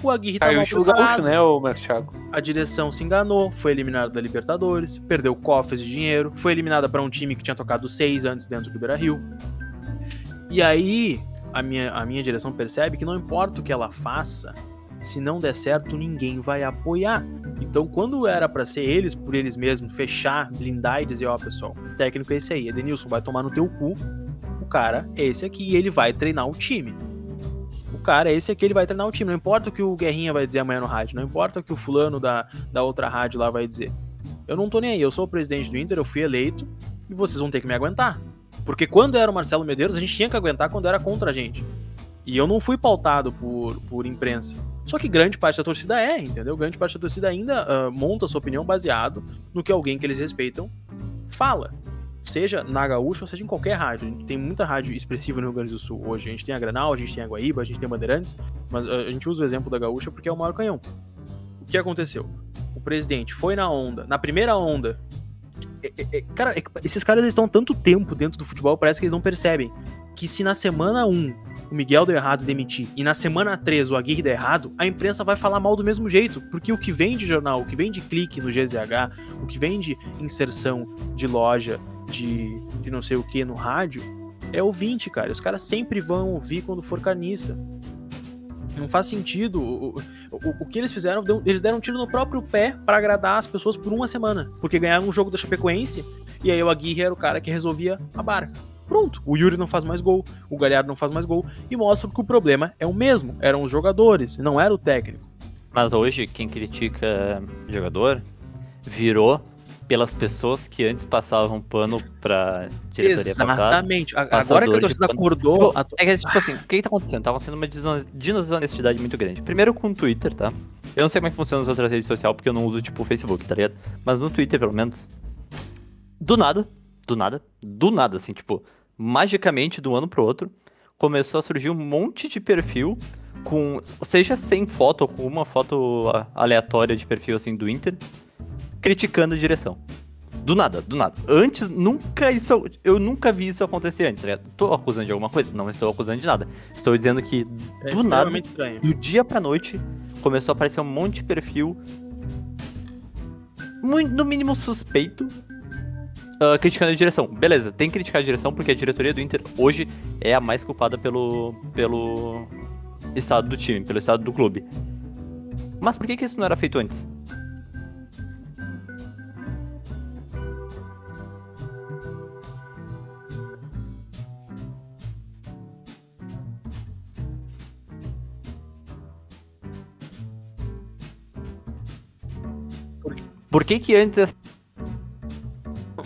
O 0.02 0.10
Aguirre 0.10 0.38
tá 0.38 0.46
Caiu 0.46 0.60
o 0.60 0.84
gaúcho, 0.84 1.22
né, 1.22 1.40
o 1.40 1.60
Thiago? 1.74 2.14
A 2.30 2.38
direção 2.38 2.92
se 2.92 3.02
enganou, 3.02 3.50
foi 3.50 3.72
eliminado 3.72 4.12
da 4.12 4.20
Libertadores, 4.20 4.98
perdeu 4.98 5.34
cofres 5.34 5.80
de 5.80 5.88
dinheiro, 5.88 6.32
foi 6.36 6.52
eliminada 6.52 6.88
para 6.88 7.00
um 7.00 7.08
time 7.08 7.34
que 7.34 7.42
tinha 7.42 7.54
tocado 7.54 7.88
seis 7.88 8.24
antes 8.24 8.46
dentro 8.46 8.70
do 8.70 8.78
Beira-Rio. 8.78 9.20
E 10.50 10.62
aí, 10.62 11.20
a 11.52 11.62
minha, 11.62 11.90
a 11.92 12.04
minha 12.04 12.22
direção 12.22 12.52
percebe 12.52 12.96
que 12.96 13.04
não 13.04 13.16
importa 13.16 13.60
o 13.60 13.64
que 13.64 13.72
ela 13.72 13.90
faça, 13.90 14.54
se 15.00 15.18
não 15.18 15.38
der 15.38 15.54
certo, 15.54 15.96
ninguém 15.96 16.40
vai 16.40 16.62
apoiar. 16.62 17.24
Então, 17.60 17.86
quando 17.86 18.26
era 18.26 18.48
para 18.48 18.66
ser 18.66 18.82
eles 18.82 19.14
por 19.14 19.34
eles 19.34 19.56
mesmos 19.56 19.92
fechar, 19.94 20.52
blindar 20.52 21.02
e 21.02 21.06
dizer, 21.06 21.26
ó, 21.26 21.34
oh, 21.34 21.38
pessoal, 21.38 21.74
o 21.74 21.96
técnico 21.96 22.32
é 22.32 22.36
esse 22.36 22.52
aí, 22.52 22.68
Edenilson 22.68 23.08
vai 23.08 23.22
tomar 23.22 23.42
no 23.42 23.50
teu 23.50 23.66
cu, 23.68 23.94
o 24.60 24.66
cara 24.66 25.08
é 25.16 25.24
esse 25.24 25.44
aqui 25.44 25.70
e 25.70 25.76
ele 25.76 25.88
vai 25.88 26.12
treinar 26.12 26.46
o 26.46 26.52
time 26.52 26.94
o 27.96 27.98
cara, 27.98 28.30
esse 28.30 28.52
aqui, 28.52 28.64
ele 28.64 28.74
vai 28.74 28.86
treinar 28.86 29.06
o 29.06 29.10
time. 29.10 29.30
Não 29.30 29.36
importa 29.36 29.68
o 29.68 29.72
que 29.72 29.82
o 29.82 29.96
Guerrinha 29.96 30.32
vai 30.32 30.46
dizer 30.46 30.60
amanhã 30.60 30.80
no 30.80 30.86
rádio, 30.86 31.16
não 31.16 31.22
importa 31.22 31.60
o 31.60 31.62
que 31.62 31.72
o 31.72 31.76
fulano 31.76 32.20
da, 32.20 32.46
da 32.72 32.82
outra 32.82 33.08
rádio 33.08 33.40
lá 33.40 33.50
vai 33.50 33.66
dizer. 33.66 33.92
Eu 34.46 34.56
não 34.56 34.68
tô 34.68 34.80
nem 34.80 34.92
aí, 34.92 35.00
eu 35.00 35.10
sou 35.10 35.24
o 35.24 35.28
presidente 35.28 35.70
do 35.70 35.76
Inter, 35.76 35.98
eu 35.98 36.04
fui 36.04 36.22
eleito 36.22 36.66
e 37.10 37.14
vocês 37.14 37.40
vão 37.40 37.50
ter 37.50 37.60
que 37.60 37.66
me 37.66 37.74
aguentar. 37.74 38.20
Porque 38.64 38.86
quando 38.86 39.16
era 39.16 39.30
o 39.30 39.34
Marcelo 39.34 39.64
Medeiros, 39.64 39.96
a 39.96 40.00
gente 40.00 40.14
tinha 40.14 40.28
que 40.28 40.36
aguentar 40.36 40.68
quando 40.70 40.86
era 40.86 40.98
contra 40.98 41.30
a 41.30 41.32
gente. 41.32 41.64
E 42.24 42.36
eu 42.36 42.46
não 42.46 42.58
fui 42.58 42.76
pautado 42.76 43.32
por, 43.32 43.80
por 43.82 44.06
imprensa. 44.06 44.56
Só 44.84 44.98
que 44.98 45.08
grande 45.08 45.36
parte 45.36 45.56
da 45.56 45.64
torcida 45.64 46.00
é, 46.00 46.18
entendeu? 46.18 46.56
Grande 46.56 46.78
parte 46.78 46.94
da 46.94 47.00
torcida 47.00 47.28
ainda 47.28 47.88
uh, 47.88 47.92
monta 47.92 48.26
sua 48.26 48.38
opinião 48.38 48.64
baseado 48.64 49.22
no 49.52 49.62
que 49.62 49.72
alguém 49.72 49.98
que 49.98 50.06
eles 50.06 50.18
respeitam 50.18 50.70
fala. 51.28 51.72
Seja 52.26 52.64
na 52.64 52.86
Gaúcha 52.86 53.24
ou 53.24 53.28
seja 53.28 53.42
em 53.42 53.46
qualquer 53.46 53.74
rádio. 53.74 54.12
Tem 54.26 54.36
muita 54.36 54.64
rádio 54.64 54.92
expressiva 54.92 55.40
no 55.40 55.46
Rio 55.46 55.54
Grande 55.54 55.72
do 55.72 55.78
Sul 55.78 56.02
hoje. 56.06 56.28
A 56.28 56.30
gente 56.32 56.44
tem 56.44 56.54
a 56.54 56.58
Granal, 56.58 56.92
a 56.92 56.96
gente 56.96 57.14
tem 57.14 57.22
a 57.22 57.26
Guaíba, 57.26 57.62
a 57.62 57.64
gente 57.64 57.78
tem 57.78 57.86
a 57.86 57.88
Bandeirantes, 57.88 58.36
mas 58.68 58.84
uh, 58.84 58.90
a 58.90 59.10
gente 59.10 59.28
usa 59.28 59.42
o 59.42 59.44
exemplo 59.44 59.70
da 59.70 59.78
Gaúcha 59.78 60.10
porque 60.10 60.28
é 60.28 60.32
o 60.32 60.36
maior 60.36 60.52
canhão. 60.52 60.80
O 61.60 61.64
que 61.64 61.78
aconteceu? 61.78 62.28
O 62.74 62.80
presidente 62.80 63.32
foi 63.32 63.54
na 63.54 63.70
onda, 63.70 64.06
na 64.06 64.18
primeira 64.18 64.56
onda. 64.56 65.00
É, 65.82 65.92
é, 65.96 66.18
é 66.18 66.20
cara, 66.34 66.58
é 66.58 66.62
esses 66.84 67.04
caras 67.04 67.24
estão 67.24 67.48
tanto 67.48 67.74
tempo 67.74 68.14
dentro 68.14 68.38
do 68.38 68.44
futebol, 68.44 68.76
parece 68.76 69.00
que 69.00 69.04
eles 69.04 69.12
não 69.12 69.20
percebem 69.20 69.72
que 70.14 70.26
se 70.26 70.42
na 70.42 70.54
semana 70.54 71.06
1 71.06 71.34
o 71.70 71.74
Miguel 71.74 72.06
deu 72.06 72.16
errado 72.16 72.44
demitir, 72.44 72.88
e 72.96 73.02
na 73.02 73.12
semana 73.14 73.56
3 73.56 73.90
o 73.90 73.96
Aguirre 73.96 74.22
der 74.22 74.32
errado, 74.32 74.72
a 74.78 74.86
imprensa 74.86 75.24
vai 75.24 75.36
falar 75.36 75.58
mal 75.58 75.74
do 75.74 75.82
mesmo 75.82 76.08
jeito, 76.08 76.40
porque 76.50 76.72
o 76.72 76.78
que 76.78 76.92
vem 76.92 77.16
de 77.16 77.26
jornal, 77.26 77.60
o 77.60 77.66
que 77.66 77.74
vem 77.74 77.90
de 77.90 78.00
clique 78.00 78.40
no 78.40 78.48
GZH, 78.48 79.42
o 79.42 79.46
que 79.46 79.58
vem 79.58 79.80
de 79.80 79.96
inserção 80.20 80.86
de 81.14 81.26
loja, 81.26 81.80
de, 82.08 82.60
de 82.80 82.90
não 82.90 83.02
sei 83.02 83.16
o 83.16 83.22
que 83.22 83.44
no 83.44 83.54
rádio, 83.54 84.02
é 84.52 84.62
ouvinte, 84.62 85.10
cara. 85.10 85.30
Os 85.30 85.40
caras 85.40 85.62
sempre 85.62 86.00
vão 86.00 86.30
ouvir 86.30 86.62
quando 86.62 86.82
for 86.82 87.00
carniça. 87.00 87.56
Não 88.76 88.88
faz 88.88 89.06
sentido. 89.06 89.60
O, 89.62 89.94
o, 90.30 90.38
o, 90.60 90.66
que 90.66 90.78
eles 90.78 90.92
fizeram, 90.92 91.24
eles 91.44 91.62
deram 91.62 91.78
um 91.78 91.80
tiro 91.80 91.96
no 91.96 92.06
próprio 92.06 92.42
pé 92.42 92.76
para 92.84 92.98
agradar 92.98 93.38
as 93.38 93.46
pessoas 93.46 93.76
por 93.76 93.92
uma 93.92 94.06
semana. 94.06 94.50
Porque 94.60 94.78
ganharam 94.78 95.08
um 95.08 95.12
jogo 95.12 95.30
da 95.30 95.38
Chapecoense 95.38 96.04
e 96.44 96.50
aí 96.50 96.62
o 96.62 96.68
Aguirre 96.68 97.02
era 97.02 97.12
o 97.12 97.16
cara 97.16 97.40
que 97.40 97.50
resolvia 97.50 97.98
a 98.14 98.22
barca. 98.22 98.52
Pronto, 98.86 99.20
o 99.26 99.36
Yuri 99.36 99.56
não 99.56 99.66
faz 99.66 99.82
mais 99.82 100.00
gol, 100.00 100.24
o 100.48 100.56
Galhardo 100.56 100.86
não 100.86 100.94
faz 100.94 101.10
mais 101.10 101.26
gol 101.26 101.44
e 101.68 101.76
mostra 101.76 102.08
que 102.08 102.20
o 102.20 102.24
problema 102.24 102.72
é 102.78 102.86
o 102.86 102.94
mesmo, 102.94 103.36
eram 103.40 103.62
os 103.62 103.70
jogadores, 103.70 104.36
não 104.36 104.60
era 104.60 104.72
o 104.72 104.78
técnico. 104.78 105.26
Mas 105.72 105.92
hoje 105.92 106.26
quem 106.26 106.48
critica 106.48 107.42
jogador 107.68 108.22
virou 108.82 109.42
pelas 109.86 110.12
pessoas 110.12 110.66
que 110.66 110.84
antes 110.84 111.04
passavam 111.04 111.60
pano 111.60 112.00
pra 112.20 112.68
diretoria 112.92 113.30
Exatamente. 113.30 114.14
Passada, 114.14 114.36
Agora 114.36 114.66
que 114.66 114.76
a 114.76 114.80
torcida 114.80 115.06
acordou. 115.06 115.72
A... 115.74 115.86
É 115.98 116.04
que, 116.04 116.16
tipo 116.16 116.38
assim, 116.38 116.54
o 116.54 116.58
que, 116.58 116.76
que 116.76 116.82
tá 116.82 116.88
acontecendo? 116.88 117.22
Tava 117.22 117.38
sendo 117.40 117.54
uma 117.54 117.66
desonestidade 118.12 118.98
muito 118.98 119.16
grande. 119.16 119.42
Primeiro 119.42 119.72
com 119.72 119.88
o 119.88 119.94
Twitter, 119.94 120.34
tá? 120.34 120.52
Eu 120.94 121.02
não 121.02 121.08
sei 121.08 121.20
como 121.20 121.28
é 121.28 121.30
que 121.30 121.36
funciona 121.36 121.60
as 121.60 121.68
outras 121.68 121.90
redes 121.90 122.06
sociais, 122.06 122.34
porque 122.34 122.48
eu 122.48 122.52
não 122.52 122.64
uso, 122.64 122.82
tipo, 122.82 123.02
o 123.02 123.04
Facebook, 123.04 123.44
tá 123.44 123.54
ligado? 123.54 123.74
Mas 124.04 124.18
no 124.18 124.30
Twitter, 124.30 124.58
pelo 124.58 124.72
menos. 124.72 125.06
Do 126.20 126.36
nada, 126.36 126.66
do 127.06 127.14
nada, 127.14 127.42
do 127.62 127.90
nada, 127.90 128.16
assim, 128.16 128.32
tipo, 128.32 128.64
magicamente, 128.96 129.80
de 129.80 129.88
um 129.88 129.94
ano 129.94 130.08
pro 130.08 130.24
outro, 130.24 130.50
começou 130.98 131.38
a 131.38 131.42
surgir 131.42 131.70
um 131.70 131.74
monte 131.74 132.28
de 132.28 132.40
perfil 132.40 132.98
com, 133.44 133.78
seja 134.02 134.36
sem 134.36 134.66
foto 134.66 135.02
ou 135.02 135.08
com 135.08 135.26
uma 135.26 135.44
foto 135.44 136.10
aleatória 136.34 136.96
de 136.96 137.06
perfil, 137.06 137.36
assim, 137.36 137.54
do 137.54 137.68
Inter, 137.68 137.94
criticando 138.86 139.34
a 139.34 139.38
direção. 139.38 139.76
Do 140.44 140.54
nada, 140.54 140.80
do 140.80 140.94
nada. 140.94 141.16
Antes, 141.26 141.68
nunca 141.68 142.30
isso. 142.30 142.64
Eu 142.84 143.00
nunca 143.00 143.32
vi 143.32 143.48
isso 143.48 143.64
acontecer 143.64 144.06
antes, 144.06 144.22
né? 144.22 144.38
Tô 144.56 144.72
acusando 144.72 145.06
de 145.06 145.10
alguma 145.10 145.28
coisa? 145.28 145.52
Não 145.52 145.68
estou 145.68 145.90
acusando 145.90 146.20
de 146.20 146.26
nada. 146.26 146.46
Estou 146.72 146.96
dizendo 146.96 147.20
que, 147.20 147.42
é 147.82 147.90
do 147.90 148.04
nada, 148.04 148.38
estranho. 148.38 148.80
do 148.80 148.94
dia 148.94 149.24
pra 149.24 149.40
noite, 149.40 149.80
começou 150.22 150.52
a 150.52 150.54
aparecer 150.54 150.80
um 150.80 150.84
monte 150.84 151.16
de 151.16 151.24
perfil. 151.24 151.76
Muito, 153.82 154.14
no 154.14 154.24
mínimo 154.24 154.54
suspeito 154.54 155.24
uh, 155.24 156.56
criticando 156.60 156.92
a 156.92 156.94
direção. 156.94 157.26
Beleza, 157.26 157.72
tem 157.72 157.90
que 157.90 157.94
criticar 157.94 158.22
a 158.22 158.24
direção 158.24 158.52
porque 158.52 158.70
a 158.70 158.74
diretoria 158.74 159.12
do 159.12 159.20
Inter 159.20 159.42
hoje 159.58 159.88
é 160.20 160.32
a 160.32 160.40
mais 160.40 160.62
culpada 160.62 160.96
pelo, 160.96 161.54
pelo 161.74 162.46
estado 163.16 163.48
do 163.48 163.56
time, 163.56 163.84
pelo 163.84 163.98
estado 163.98 164.22
do 164.22 164.32
clube. 164.32 164.64
Mas 165.80 165.98
por 165.98 166.06
que, 166.06 166.16
que 166.16 166.24
isso 166.24 166.38
não 166.38 166.44
era 166.44 166.54
feito 166.54 166.78
antes? 166.78 167.08
Por 183.56 183.64
que 183.64 183.78
que 183.78 183.96
antes 183.96 184.34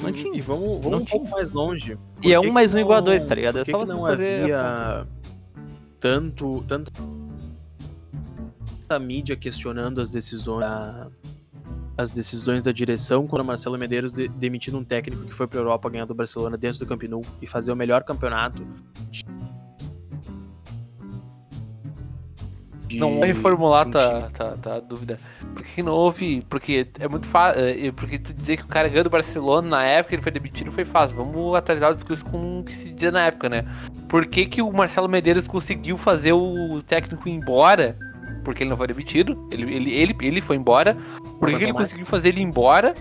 não 0.00 0.12
tinha. 0.12 0.38
E 0.38 0.40
vamos, 0.40 0.80
vamos 0.80 0.84
não 0.84 0.98
um 0.98 1.04
tinha. 1.04 1.18
pouco 1.18 1.32
mais 1.32 1.50
longe. 1.50 1.98
E 2.22 2.32
é 2.32 2.38
um 2.38 2.52
mais 2.52 2.72
um 2.72 2.78
igual 2.78 2.98
a 2.98 3.00
dois, 3.00 3.24
tá 3.24 3.34
ligado? 3.34 3.58
É 3.58 3.64
só 3.64 3.76
você 3.76 3.92
não 3.92 4.02
fazer. 4.02 4.42
Havia 4.42 5.04
tanto, 5.98 6.62
tanto 6.68 6.92
a 8.88 8.98
mídia 9.00 9.34
questionando 9.34 10.00
as 10.00 10.10
decisões 10.10 10.60
da, 10.60 11.10
as 11.98 12.12
decisões 12.12 12.62
da 12.62 12.70
direção 12.70 13.26
quando 13.26 13.42
o 13.42 13.44
Marcelo 13.44 13.76
Medeiros 13.76 14.12
de, 14.12 14.28
demitindo 14.28 14.78
um 14.78 14.84
técnico 14.84 15.24
que 15.24 15.34
foi 15.34 15.48
para 15.48 15.58
Europa 15.58 15.90
ganhar 15.90 16.04
do 16.04 16.14
Barcelona 16.14 16.56
dentro 16.56 16.78
do 16.78 16.86
Camp 16.86 17.02
Nou 17.02 17.22
e 17.42 17.48
fazer 17.48 17.72
o 17.72 17.76
melhor 17.76 18.04
campeonato 18.04 18.64
de 22.90 22.98
Não 22.98 23.14
vou 23.14 23.24
reformular 23.24 23.88
tá, 23.88 24.28
tá, 24.34 24.56
tá 24.60 24.74
a 24.74 24.80
dúvida. 24.80 25.18
Por 25.54 25.62
que 25.62 25.82
não 25.82 25.92
houve. 25.92 26.44
Porque 26.48 26.88
é 26.98 27.08
muito 27.08 27.26
fácil. 27.26 27.62
É, 27.62 27.92
porque 27.92 28.18
tu 28.18 28.34
dizer 28.34 28.56
que 28.56 28.64
o 28.64 28.66
cara 28.66 28.88
ganhou 28.88 29.04
do 29.04 29.10
Barcelona 29.10 29.68
na 29.68 29.84
época 29.84 30.16
ele 30.16 30.22
foi 30.22 30.32
demitido 30.32 30.72
foi 30.72 30.84
fácil. 30.84 31.16
Vamos 31.16 31.56
atualizar 31.56 31.92
o 31.92 31.94
discurso 31.94 32.24
com 32.24 32.60
o 32.60 32.64
que 32.64 32.74
se 32.74 32.92
dizia 32.92 33.12
na 33.12 33.26
época, 33.26 33.48
né? 33.48 33.64
Por 34.08 34.26
que, 34.26 34.44
que 34.44 34.60
o 34.60 34.72
Marcelo 34.72 35.08
Medeiros 35.08 35.46
conseguiu 35.46 35.96
fazer 35.96 36.32
o 36.32 36.82
técnico 36.82 37.28
ir 37.28 37.32
embora? 37.32 37.96
Porque 38.44 38.64
ele 38.64 38.70
não 38.70 38.76
foi 38.76 38.88
demitido. 38.88 39.48
Ele, 39.52 39.72
ele, 39.72 39.90
ele, 39.92 40.16
ele 40.20 40.40
foi 40.40 40.56
embora. 40.56 40.96
Por 41.38 41.48
que, 41.48 41.56
que 41.56 41.64
ele 41.64 41.72
conseguiu 41.72 42.04
fazer 42.04 42.30
ele 42.30 42.40
ir 42.40 42.44
embora? 42.44 42.94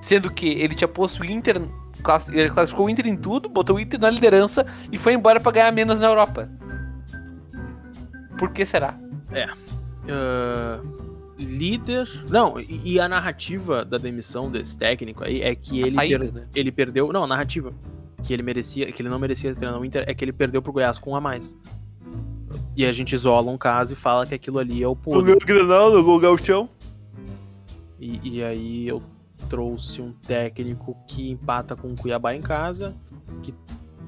Sendo 0.00 0.30
que 0.30 0.48
ele 0.48 0.74
tinha 0.74 0.86
posto 0.86 1.22
o 1.22 1.24
Inter. 1.24 1.56
Ele 2.32 2.50
classificou 2.50 2.86
o 2.86 2.90
Inter 2.90 3.06
em 3.06 3.16
tudo, 3.16 3.48
botou 3.48 3.76
o 3.76 3.80
Inter 3.80 3.98
na 3.98 4.10
liderança 4.10 4.66
e 4.92 4.98
foi 4.98 5.14
embora 5.14 5.40
para 5.40 5.52
ganhar 5.52 5.72
menos 5.72 5.98
na 5.98 6.06
Europa. 6.06 6.48
Por 8.38 8.50
que 8.50 8.66
será? 8.66 8.94
É. 9.34 9.52
Uh, 10.04 11.04
líder. 11.38 12.08
Não, 12.28 12.58
e, 12.58 12.94
e, 12.94 13.00
a 13.00 13.08
narrativa 13.08 13.84
da 13.84 13.98
demissão 13.98 14.50
desse 14.50 14.76
técnico 14.76 15.24
aí 15.24 15.42
é 15.42 15.54
que 15.54 15.80
ele, 15.80 15.90
saída, 15.90 16.18
per... 16.18 16.32
né? 16.32 16.46
ele 16.54 16.72
perdeu. 16.72 17.12
Não, 17.12 17.24
a 17.24 17.26
narrativa. 17.26 17.72
Que 18.22 18.32
ele 18.32 18.42
merecia, 18.42 18.90
que 18.90 19.02
ele 19.02 19.08
não 19.08 19.18
merecia 19.18 19.54
treinar 19.54 19.78
no 19.78 19.84
Inter 19.84 20.04
é 20.06 20.14
que 20.14 20.24
ele 20.24 20.32
perdeu 20.32 20.62
pro 20.62 20.72
Goiás 20.72 20.98
com 20.98 21.10
um 21.10 21.16
a 21.16 21.20
mais. 21.20 21.56
E 22.76 22.84
a 22.86 22.92
gente 22.92 23.14
isola 23.14 23.50
um 23.50 23.58
caso 23.58 23.92
e 23.92 23.96
fala 23.96 24.26
que 24.26 24.34
aquilo 24.34 24.58
ali 24.58 24.82
é 24.82 24.88
o 24.88 24.96
podre. 24.96 25.20
O 25.20 25.24
meu 25.24 25.38
Granal, 25.38 25.92
o 25.92 26.18
Galchão. 26.18 26.68
E, 28.00 28.36
e 28.36 28.42
aí 28.42 28.88
eu 28.88 29.02
trouxe 29.48 30.00
um 30.00 30.12
técnico 30.12 30.96
que 31.06 31.30
empata 31.30 31.76
com 31.76 31.92
o 31.92 31.96
Cuiabá 31.96 32.34
em 32.34 32.40
casa, 32.40 32.94
que 33.42 33.54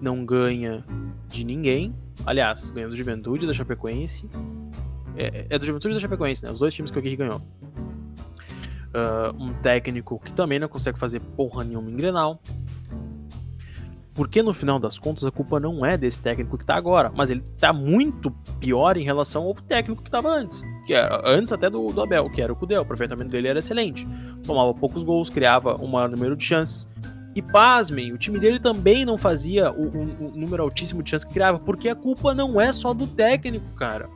não 0.00 0.24
ganha 0.24 0.84
de 1.28 1.44
ninguém. 1.44 1.94
Aliás, 2.24 2.70
ganha 2.70 2.88
do 2.88 2.96
Juventude, 2.96 3.46
da 3.46 3.52
Chapecoense 3.52 4.28
é, 5.16 5.46
é 5.50 5.58
do 5.58 5.64
Juventude 5.64 5.94
da 5.94 6.00
Chapecoense, 6.00 6.44
né? 6.44 6.50
Os 6.50 6.60
dois 6.60 6.74
times 6.74 6.90
que 6.90 6.98
o 6.98 7.00
Aguirre 7.00 7.16
ganhou. 7.16 7.40
Uh, 8.94 9.42
um 9.42 9.52
técnico 9.54 10.18
que 10.18 10.32
também 10.32 10.58
não 10.58 10.68
consegue 10.68 10.98
fazer 10.98 11.20
porra 11.20 11.64
nenhuma 11.64 11.90
em 11.90 11.96
Grenal. 11.96 12.40
Porque 14.14 14.42
no 14.42 14.54
final 14.54 14.78
das 14.78 14.98
contas 14.98 15.24
a 15.24 15.30
culpa 15.30 15.60
não 15.60 15.84
é 15.84 15.98
desse 15.98 16.22
técnico 16.22 16.56
que 16.56 16.64
tá 16.64 16.74
agora, 16.74 17.12
mas 17.14 17.28
ele 17.28 17.42
tá 17.58 17.70
muito 17.70 18.30
pior 18.58 18.96
em 18.96 19.04
relação 19.04 19.44
ao 19.44 19.54
técnico 19.54 20.02
que 20.02 20.10
tava 20.10 20.30
antes. 20.30 20.62
Que 20.86 20.94
era, 20.94 21.20
antes 21.28 21.52
até 21.52 21.68
do, 21.68 21.92
do 21.92 22.00
Abel, 22.00 22.30
que 22.30 22.40
era 22.40 22.50
o 22.50 22.56
Cudel. 22.56 22.80
O 22.80 22.82
aproveitamento 22.82 23.30
dele 23.30 23.48
era 23.48 23.58
excelente. 23.58 24.08
Tomava 24.44 24.72
poucos 24.72 25.02
gols, 25.02 25.28
criava 25.28 25.76
um 25.82 25.86
maior 25.86 26.08
número 26.08 26.34
de 26.34 26.44
chances. 26.44 26.88
E 27.34 27.42
pasmem, 27.42 28.14
o 28.14 28.16
time 28.16 28.38
dele 28.38 28.58
também 28.58 29.04
não 29.04 29.18
fazia 29.18 29.70
o, 29.70 29.82
o, 29.82 30.28
o 30.28 30.32
número 30.34 30.62
altíssimo 30.62 31.02
de 31.02 31.10
chances 31.10 31.24
que 31.24 31.34
criava, 31.34 31.58
porque 31.58 31.90
a 31.90 31.94
culpa 31.94 32.34
não 32.34 32.58
é 32.58 32.72
só 32.72 32.94
do 32.94 33.06
técnico, 33.06 33.66
cara 33.74 34.08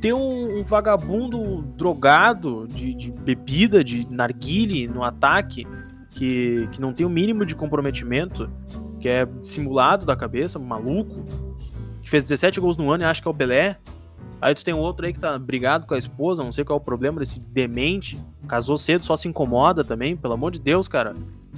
ter 0.00 0.14
um, 0.14 0.60
um 0.60 0.64
vagabundo 0.64 1.62
drogado 1.76 2.66
de, 2.68 2.94
de, 2.94 3.10
bebida, 3.10 3.84
de 3.84 4.06
narguile 4.10 4.88
no 4.88 5.04
ataque, 5.04 5.66
que, 6.10 6.68
que 6.72 6.80
não 6.80 6.92
tem 6.92 7.04
o 7.04 7.10
mínimo 7.10 7.44
de 7.44 7.54
comprometimento, 7.54 8.50
que 8.98 9.08
é 9.08 9.28
simulado 9.42 10.06
da 10.06 10.16
cabeça, 10.16 10.58
maluco, 10.58 11.24
que 12.02 12.08
fez 12.08 12.24
17 12.24 12.60
gols 12.60 12.76
no 12.76 12.90
ano 12.90 13.04
e 13.04 13.06
acha 13.06 13.20
que 13.20 13.28
é 13.28 13.30
o 13.30 13.34
Belé. 13.34 13.78
Aí 14.40 14.54
tu 14.54 14.64
tem 14.64 14.72
um 14.72 14.78
outro 14.78 15.04
aí 15.04 15.12
que 15.12 15.18
tá 15.18 15.38
brigado 15.38 15.86
com 15.86 15.92
a 15.92 15.98
esposa, 15.98 16.42
não 16.42 16.52
sei 16.52 16.64
qual 16.64 16.78
é 16.78 16.80
o 16.80 16.84
problema 16.84 17.20
desse 17.20 17.38
demente, 17.38 18.18
casou 18.48 18.78
cedo, 18.78 19.04
só 19.04 19.16
se 19.16 19.28
incomoda 19.28 19.84
também, 19.84 20.16
pelo 20.16 20.32
amor 20.32 20.50
de 20.50 20.60
Deus, 20.60 20.88
cara. 20.88 21.14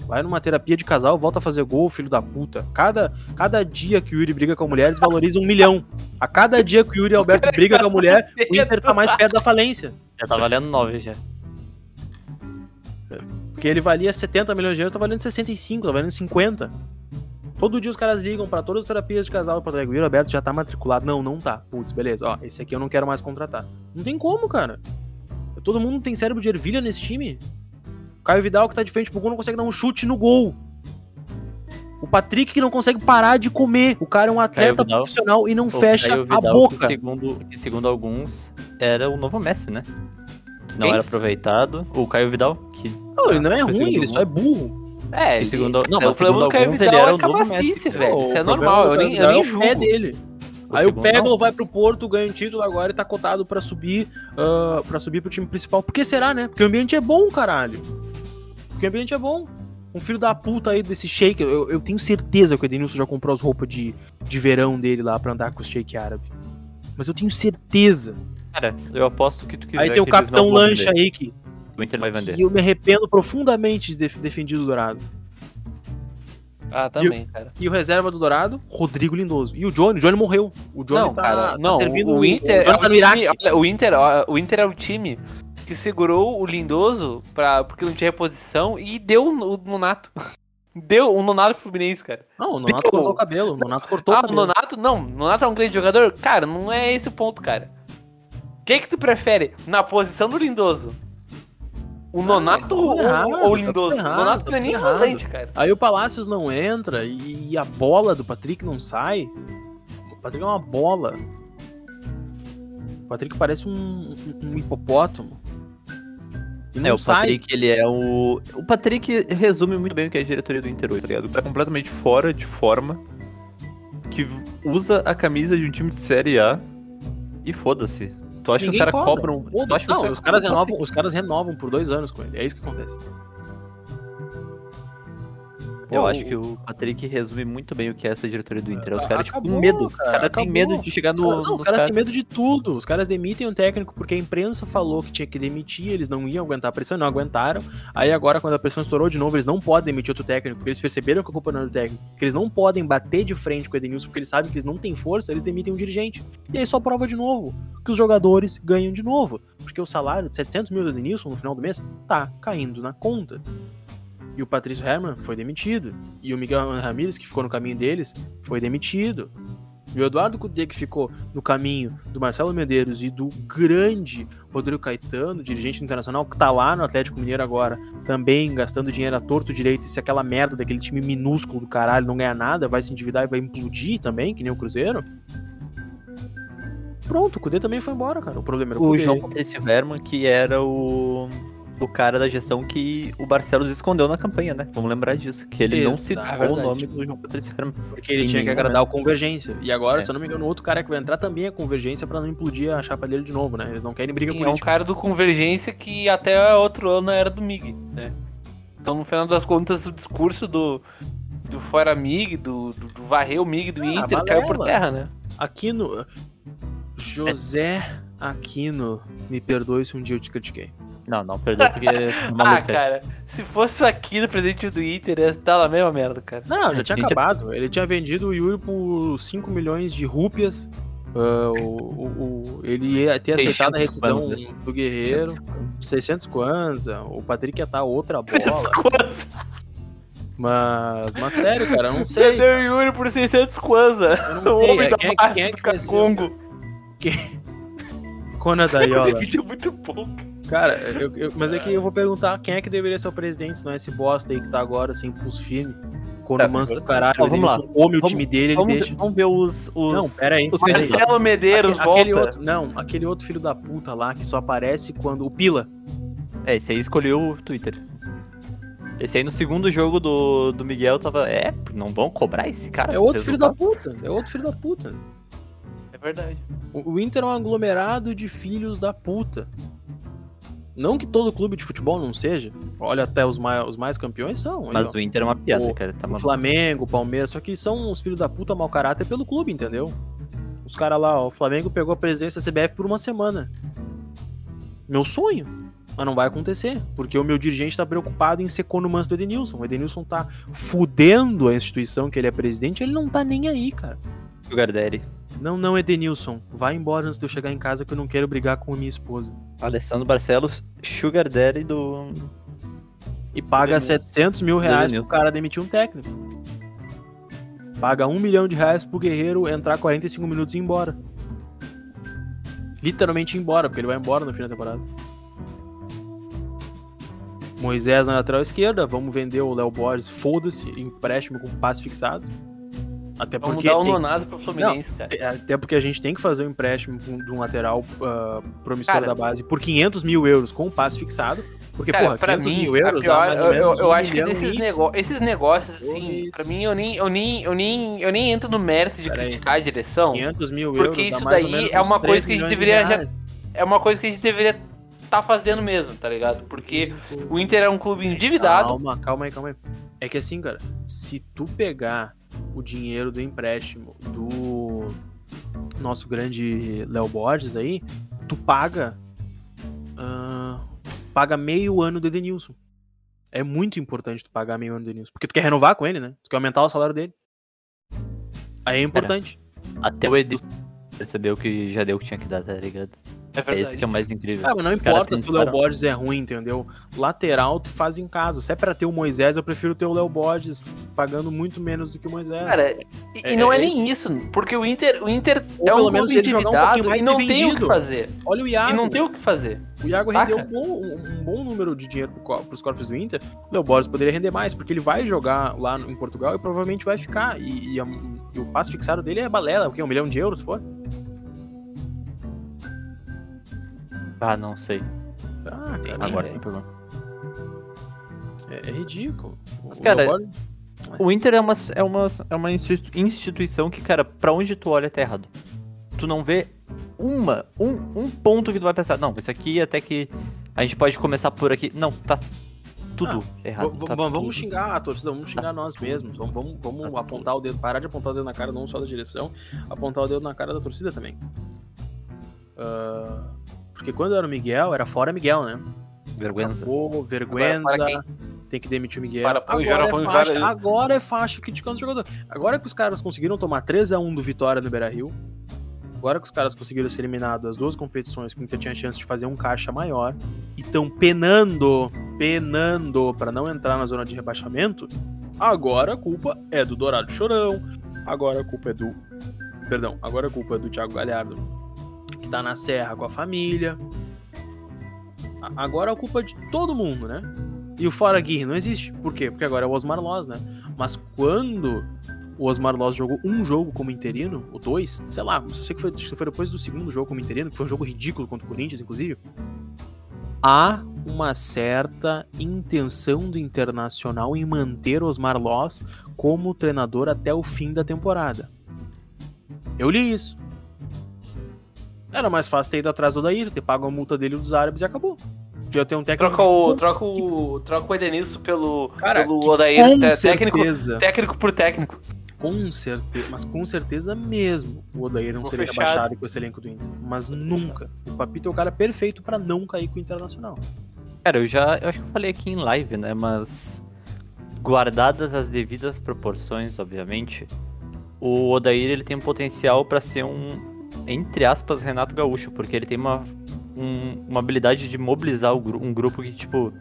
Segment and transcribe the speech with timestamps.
[0.06, 2.66] Vai numa terapia de casal, volta a fazer gol, filho da puta.
[2.72, 5.84] Cada, cada dia que o Yuri briga com a mulher, eles valorizam um milhão.
[6.18, 9.14] A cada dia que o Yuri Alberto briga com a mulher, o Inter tá mais
[9.14, 9.92] perto da falência.
[10.18, 11.12] Já tá valendo 9 já.
[13.52, 16.70] Porque ele valia 70 milhões de euros, tá valendo 65, tá valendo 50.
[17.58, 20.32] Todo dia os caras ligam pra todas as terapias de casal pra Drag o Roberto
[20.32, 21.06] já tá matriculado.
[21.06, 21.58] Não, não tá.
[21.70, 22.26] Putz, beleza.
[22.26, 23.64] Ó, esse aqui eu não quero mais contratar.
[23.94, 24.80] Não tem como, cara.
[25.62, 27.38] Todo mundo tem cérebro de ervilha nesse time.
[28.24, 30.54] Caio Vidal que tá de frente pro gol não consegue dar um chute no gol.
[32.00, 33.96] O Patrick que não consegue parar de comer.
[34.00, 35.00] O cara é um atleta Vidal.
[35.00, 36.76] profissional e não fecha a boca.
[36.76, 39.84] Que segundo, que segundo alguns, era o novo Messi, né?
[40.68, 40.90] Que não Quem?
[40.94, 41.86] era aproveitado.
[41.94, 42.88] O Caio Vidal, que.
[43.16, 44.98] Não, ele não é ruim, ele só é burro.
[45.12, 47.14] É, ele- segundo- não, o mas problema segundo do Caio alguns, Vidal ele era é
[47.14, 47.90] o novo cabacice, Messi.
[47.90, 48.10] velho.
[48.14, 49.60] Não, Isso é normal, eu nem, eu nem é julgo.
[49.60, 50.16] pé dele.
[50.70, 53.60] o Aí o Peglo vai pro Porto, ganha um título agora e tá cotado pra
[53.60, 55.82] subir ah, para subir pro time principal.
[55.82, 56.48] Por que será, né?
[56.48, 57.78] Porque o ambiente é bom, caralho.
[58.82, 59.46] Porque o ambiente é bom.
[59.94, 63.06] Um filho da puta aí desse shake, eu, eu tenho certeza que o Edenilson já
[63.06, 66.24] comprou as roupas de, de verão dele lá pra andar com os shake árabe.
[66.96, 68.12] Mas eu tenho certeza.
[68.52, 69.82] Cara, eu aposto que tu quiser.
[69.82, 71.00] aí tem o Capitão Lancha vender.
[71.00, 71.32] aí que,
[71.78, 72.34] O Inter vai vender.
[72.34, 74.98] que eu me arrependo profundamente de def- defender o Dourado.
[76.68, 77.52] Ah, também, cara.
[77.60, 79.54] E o reserva do Dourado, Rodrigo Lindoso.
[79.54, 80.52] E o Johnny, o Johnny morreu.
[80.74, 82.90] O Johnny Não, tá, cara, tá não, servindo o Inter, o Johnny é tá o
[82.90, 83.92] time, olha, o Inter,
[84.26, 85.18] o Inter é o time
[85.66, 90.10] que segurou o Lindoso pra, porque não tinha reposição e deu o Nonato.
[90.74, 92.24] Deu o Nonato pro Fluminense, cara.
[92.38, 92.90] Não, o Nonato Deu.
[92.92, 93.52] cortou o cabelo.
[93.52, 94.40] O Nonato cortou ah, o o cabelo.
[94.40, 96.12] Nonato, não, o Nonato é um grande jogador?
[96.14, 97.70] Cara, não é esse o ponto, cara.
[98.64, 100.94] Quem que tu prefere na posição do Lindoso?
[102.10, 103.96] O Nonato tá ou, tudo errado, ou tá o tudo Lindoso?
[103.96, 105.50] errado, o Nonato tá não é nem volante, cara.
[105.54, 109.28] Aí o Palácios não entra e, e a bola do Patrick não sai.
[110.10, 111.18] O Patrick é uma bola.
[113.04, 115.38] O Patrick parece um, um- um hipopótamo.
[116.74, 117.16] E não É, o sai.
[117.38, 118.40] Patrick, ele é o.
[118.54, 121.28] O Patrick resume muito bem o que é a diretoria do Inter hoje, tá ligado?
[121.28, 122.98] Tá completamente fora de forma.
[124.10, 124.26] Que
[124.64, 126.58] usa a camisa de um time de Série A
[127.44, 128.14] e foda-se.
[128.42, 129.32] Tu acha que os Ninguém caras cobra.
[129.32, 129.44] cobram.
[129.78, 132.38] Que Não, os caras, renovam, os caras renovam por dois anos com ele.
[132.38, 132.96] É isso que acontece.
[135.94, 138.94] Eu acho que o Patrick resume muito bem o que é essa diretoria do Inter.
[138.96, 139.86] Os Ah, caras, tipo, com medo.
[139.86, 141.28] Os cara, caras têm medo de chegar Os no.
[141.28, 141.86] caras, não, os caras caras.
[141.90, 142.76] têm medo de tudo.
[142.76, 146.26] Os caras demitem o técnico porque a imprensa falou que tinha que demitir, eles não
[146.28, 147.62] iam aguentar a pressão, não aguentaram.
[147.94, 150.70] Aí agora, quando a pressão estourou de novo, eles não podem demitir outro técnico, porque
[150.70, 153.34] eles perceberam que a culpa não é do técnico, que eles não podem bater de
[153.34, 155.76] frente com o Edenilson, porque eles sabem que eles não têm força, eles demitem um
[155.76, 156.22] dirigente.
[156.52, 159.40] E aí só prova de novo que os jogadores ganham de novo.
[159.58, 162.92] Porque o salário de 700 mil do Edenilson no final do mês tá caindo na
[162.92, 163.40] conta.
[164.36, 165.94] E o Patrício Herman foi demitido.
[166.22, 169.30] E o Miguel Ramírez, que ficou no caminho deles, foi demitido.
[169.94, 174.78] E o Eduardo Cudê, que ficou no caminho do Marcelo Medeiros e do grande Rodrigo
[174.78, 179.52] Caetano, dirigente internacional, que tá lá no Atlético Mineiro agora, também gastando dinheiro a torto
[179.52, 179.86] direito.
[179.86, 183.24] E se aquela merda daquele time minúsculo do caralho não ganhar nada, vai se endividar
[183.24, 185.04] e vai implodir também, que nem o Cruzeiro.
[187.06, 188.38] Pronto, o Cudê também foi embora, cara.
[188.38, 189.02] O problema era o, O Cudê.
[189.02, 191.28] João Patrício Herman, que era o.
[191.82, 194.68] O cara da gestão que o Barcelos escondeu na campanha, né?
[194.72, 195.48] Vamos lembrar disso.
[195.48, 197.74] Que ele não citou é o nome do João Patrício Herman.
[197.90, 199.56] Porque ele tinha que agradar o Convergência.
[199.60, 200.02] E agora, É.
[200.02, 202.20] se eu não me engano, o outro cara que vai entrar também é Convergência pra
[202.20, 203.68] não implodir a chapa dele de novo, né?
[203.70, 207.28] Eles não querem briga Sim, é um cara do Convergência que até outro ano era
[207.28, 208.12] do MIG, né?
[208.80, 210.80] Então, no final das contas, o discurso do,
[211.50, 214.64] do Fora MIG, do, do, do varrer o MIG do Ah, Inter, caiu por balela.
[214.78, 215.08] terra, né?
[215.36, 216.06] Aquino.
[216.96, 217.82] José
[218.20, 220.70] Aquino, me perdoe se um dia eu te critiquei.
[221.06, 221.86] Não, não, perdeu porque.
[222.38, 226.44] Ah, cara, se fosse o Aquino presidente do Inter, ia estar na mesma merda, cara.
[226.46, 227.52] Não, já tinha Gente, acabado.
[227.52, 230.68] Ele tinha vendido o Yuri por 5 milhões de rúpias.
[231.14, 234.54] Ah, o, o- o- ele ia ter aceitado a 600 rescisão kwanza.
[234.64, 235.32] do Guerreiro.
[235.82, 237.00] 600 Kwanza.
[237.02, 238.62] O Patrick ia estar outra bola.
[240.38, 242.32] Mas, mas sério, cara, eu não sei.
[242.32, 244.14] Vendeu o Yuri por 600 kwanza.
[244.14, 244.70] Eu não O sei.
[244.70, 245.86] homem é, da quem, é, base quem é do que ser?
[245.88, 246.38] Congo.
[248.38, 249.10] Conan Daiola.
[249.10, 250.08] Esse vídeo é muito bom.
[250.48, 253.12] Cara, eu- eu- mas é que eu vou perguntar quem é que deveria ser o
[253.12, 255.74] presidente, se não é esse bosta aí que tá agora sem pulso firme.
[256.24, 257.58] Quando É, o manso do caralho, Ó, ele vamos lá.
[257.58, 258.94] come o Vamos- time dele, ele Vamos, deixa.
[258.94, 259.70] vamos ver os.
[259.74, 259.94] os...
[259.94, 260.48] Não, pera aí.
[260.52, 260.60] os.
[260.60, 262.26] Marcelo Medeiros Aque- aquele volta.
[262.28, 265.24] outro, não, aquele outro filho da puta lá que só aparece quando.
[265.26, 265.66] O Pila.
[266.46, 267.74] É, esse aí escolheu o Twitter.
[269.00, 271.28] Esse aí no segundo jogo do, do Miguel tava.
[271.28, 272.92] É, não vão cobrar esse cara?
[272.92, 273.96] É outro filho da puta.
[274.02, 274.94] É outro filho da puta.
[275.92, 276.36] É verdade.
[276.72, 279.48] O, o Inter é um aglomerado de filhos da puta.
[280.74, 282.50] Não que todo clube de futebol não seja.
[282.80, 284.64] Olha, até os mais, os mais campeões são.
[284.66, 284.92] aí, Mas ó.
[284.96, 285.92] o Inter é uma piada, O- cara.
[285.92, 286.18] Tá o.
[286.18, 289.92] Flamengo, o Palmeiras, só que são os filhos da puta mau caráter pelo clube, entendeu?
[290.64, 293.50] Os caras lá, ó, o Flamengo pegou a presidência da CBF por uma semana.
[294.88, 295.46] Meu sonho.
[295.94, 299.58] Mas não vai acontecer, porque o meu dirigente tá preocupado em ser manso do Edenilson.
[299.58, 303.70] O Edenilson tá fudendo a instituição que ele é presidente, ele não tá nem aí,
[303.70, 303.98] cara.
[304.52, 305.02] Sugar Daddy.
[305.40, 308.28] Não, não, Edenilson, vai embora antes de eu chegar em casa que eu não quero
[308.28, 309.34] brigar com a minha esposa.
[309.62, 312.12] Alessandro Barcelos, Sugar Daddy do.
[313.34, 313.86] E paga Edenilson.
[313.86, 315.10] 700 mil reais pro Edenilson.
[315.10, 316.06] cara demitir um técnico.
[317.80, 320.94] Paga um milhão de reais pro Guerreiro entrar 45 minutos e ir embora.
[322.82, 324.82] Literalmente ir embora, porque ele vai embora no fim da temporada.
[327.58, 332.28] Moisés na lateral esquerda, vamos vender o Léo Borges, foda-se, empréstimo com passe fixado.
[333.18, 335.30] Até Vamos porque dar o Nonazo pro Fluminense, cara.
[335.30, 339.06] até porque a gente tem que fazer um empréstimo de um lateral ah, promissor Cara,
[339.06, 341.44] da base por 500 mil euros com passe fixado.
[341.74, 343.92] Porque, Cara, porra, pra 500 mim, mil euros dá pior, ou eu, eu, eu um
[343.92, 348.02] acho que e- nego esses negócios, assim, pra mim, eu nem, eu, nem, eu, nem,
[348.02, 349.28] eu nem entro no mérito de Pera aí.
[349.30, 350.12] criticar a direção.
[350.12, 352.50] 500 mil Porque euros dá isso daí é uma coisa 3 que a gente de
[352.50, 353.06] deveria já-.
[353.54, 354.58] É uma coisa que a gente deveria
[355.08, 356.42] tá fazendo mesmo, tá ligado?
[356.44, 356.92] Porque
[357.28, 358.68] o Inter é um clube endividado.
[358.68, 359.54] Calma, calma aí, calma aí.
[360.00, 362.14] É que assim, cara, se tu pegar
[362.54, 364.92] o dinheiro do empréstimo do
[365.80, 367.80] nosso grande Léo Borges aí,
[368.28, 368.96] tu paga.
[369.96, 370.60] ah,
[371.12, 372.54] paga meio ano do Edenilson.
[373.30, 375.12] É muito importante tu pagar meio ano do Edenilson.
[375.12, 376.14] Porque tu quer renovar com ele, né?
[376.22, 377.12] Tu quer aumentar o salário dele.
[378.64, 379.40] Aí é importante.
[379.82, 380.36] Até o Edu
[380.96, 382.90] percebeu que já deu o que tinha que dar, tá ligado?
[383.34, 383.60] É É verdade.
[383.62, 384.46] esse que é o mais incrível.
[384.46, 386.66] Ah, mas não Os importa se o Léo Borges é ruim, entendeu?
[386.96, 388.40] Lateral tu faz em casa.
[388.42, 390.62] Se é pra ter o Moisés, eu prefiro ter o Léo Borges
[390.94, 392.46] pagando muito menos do que o Moisés.
[392.46, 392.86] Cara, e,
[393.24, 395.88] É- e não é, é nem isso, porque o Inter, o Inter Ou é pelo
[395.88, 398.10] um menos clube um endividado mais e não tem o que fazer.
[398.26, 398.70] Olha o Iago.
[398.70, 399.60] E não tem o que fazer.
[399.82, 400.36] O Iago Saca?
[400.36, 402.12] rendeu um bom, um- um bom número de dinheiro
[402.48, 403.20] pros cofres do Inter.
[403.50, 406.38] O Léo Borges poderia render mais, porque ele vai jogar lá no- em Portugal e
[406.38, 407.40] provavelmente vai ficar.
[407.40, 407.86] E, e a-
[408.34, 409.82] e o passe fixado dele é balela, o quê?
[409.82, 410.60] Um milhão de euros, se for?
[414.24, 414.80] Ah, não sei.
[415.46, 416.32] Ah, cara, Agora é.
[416.32, 416.62] me pegou.
[418.50, 419.38] é, é ridículo.
[419.64, 420.18] O Mas, Léo cara,
[420.98, 424.70] O Inter é uma, é uma, é uma institu- instituição que, cara, pra onde tu
[424.70, 425.28] olha tá errado.
[425.98, 426.46] Tu não vê
[426.98, 430.08] uma, um, um ponto que tu vai pensar, não, isso aqui até que
[430.54, 431.72] a gente pode começar por aqui.
[431.74, 432.18] Não, tá
[432.96, 433.70] tudo errado.
[433.70, 434.32] V- v- tá vamos tudo.
[434.32, 436.16] xingar a torcida, vamos xingar nós mesmos.
[436.16, 438.66] Vamos, vamos, vamos Tá apontar o dedo, parar de apontar o dedo na cara não
[438.66, 439.32] só da direção,
[439.68, 441.16] apontar o dedo na cara da torcida também.
[442.56, 443.24] Ah,
[443.82, 445.58] porque quando era o Miguel, era fora Miguel, né?
[446.16, 446.64] Vergüenza.
[446.64, 447.76] Acabou, vergüenza,
[448.48, 449.24] tem que demitir o Miguel.
[449.24, 452.04] Para, põe, agora, é faixa, já- agora é faixa criticando o jogador.
[452.28, 455.12] Agora que os caras conseguiram tomar 3x1 do Vitória no Beira-Rio,
[455.96, 458.98] agora que os caras conseguiram ser eliminados das duas competições, que o Inter tinha chance
[458.98, 460.14] de fazer um caixa maior,
[460.56, 464.86] e estão penando, penando para não entrar na zona de rebaixamento,
[465.40, 467.60] agora a culpa é do Dourado Chorão,
[468.06, 468.94] agora a culpa é do...
[469.68, 471.34] Perdão, agora a culpa é do Thiago Galhardo,
[472.32, 473.78] tá na serra com a família.
[475.54, 477.20] Agora a culpa é de todo mundo, né?
[477.78, 478.90] E o Fora Aguirre não existe.
[478.90, 479.30] Por quê?
[479.30, 480.40] Porque agora é o Osmar Loz, né?
[480.76, 481.84] Mas quando
[482.38, 485.92] o Osmar Loz jogou um jogo como interino, ou dois, sei lá, sei que foi,
[485.92, 488.80] foi depois do segundo jogo como interino, que foi um jogo ridículo contra o Corinthians,
[488.80, 489.18] inclusive.
[490.42, 495.84] Há uma certa intenção do Internacional em manter Osmar Loz
[496.16, 498.50] como treinador até o fim da temporada.
[499.78, 500.41] Eu li isso.
[502.12, 504.82] Era mais fácil ter ido atrás do Odair, ter pago a multa dele dos árabes
[504.82, 505.16] e acabou.
[505.70, 506.34] Já tem um técnico.
[506.36, 510.58] Troca o, troca o, troca o Edenilson pelo, Cara, pelo Odair, com te- técnico,
[511.00, 511.98] técnico por técnico.
[512.38, 515.86] Com certeza, mas com certeza mesmo o Odair não Vou seria fechado.
[515.88, 516.86] rebaixado com esse elenco do Inter.
[517.00, 517.88] Mas nunca.
[518.06, 520.58] O Papito é o cara perfeito pra não cair com o Internacional.
[521.24, 521.78] Cara, eu já.
[521.78, 523.14] Eu acho que eu falei aqui em live, né?
[523.14, 523.82] Mas.
[524.60, 527.46] Guardadas as devidas proporções, obviamente.
[528.20, 530.60] O Odair ele tem um potencial pra ser um.
[531.06, 533.24] Entre aspas, Renato Gaúcho, porque ele tem uma.
[533.76, 536.72] um- uma habilidade de mobilizar um grupo que, tipo.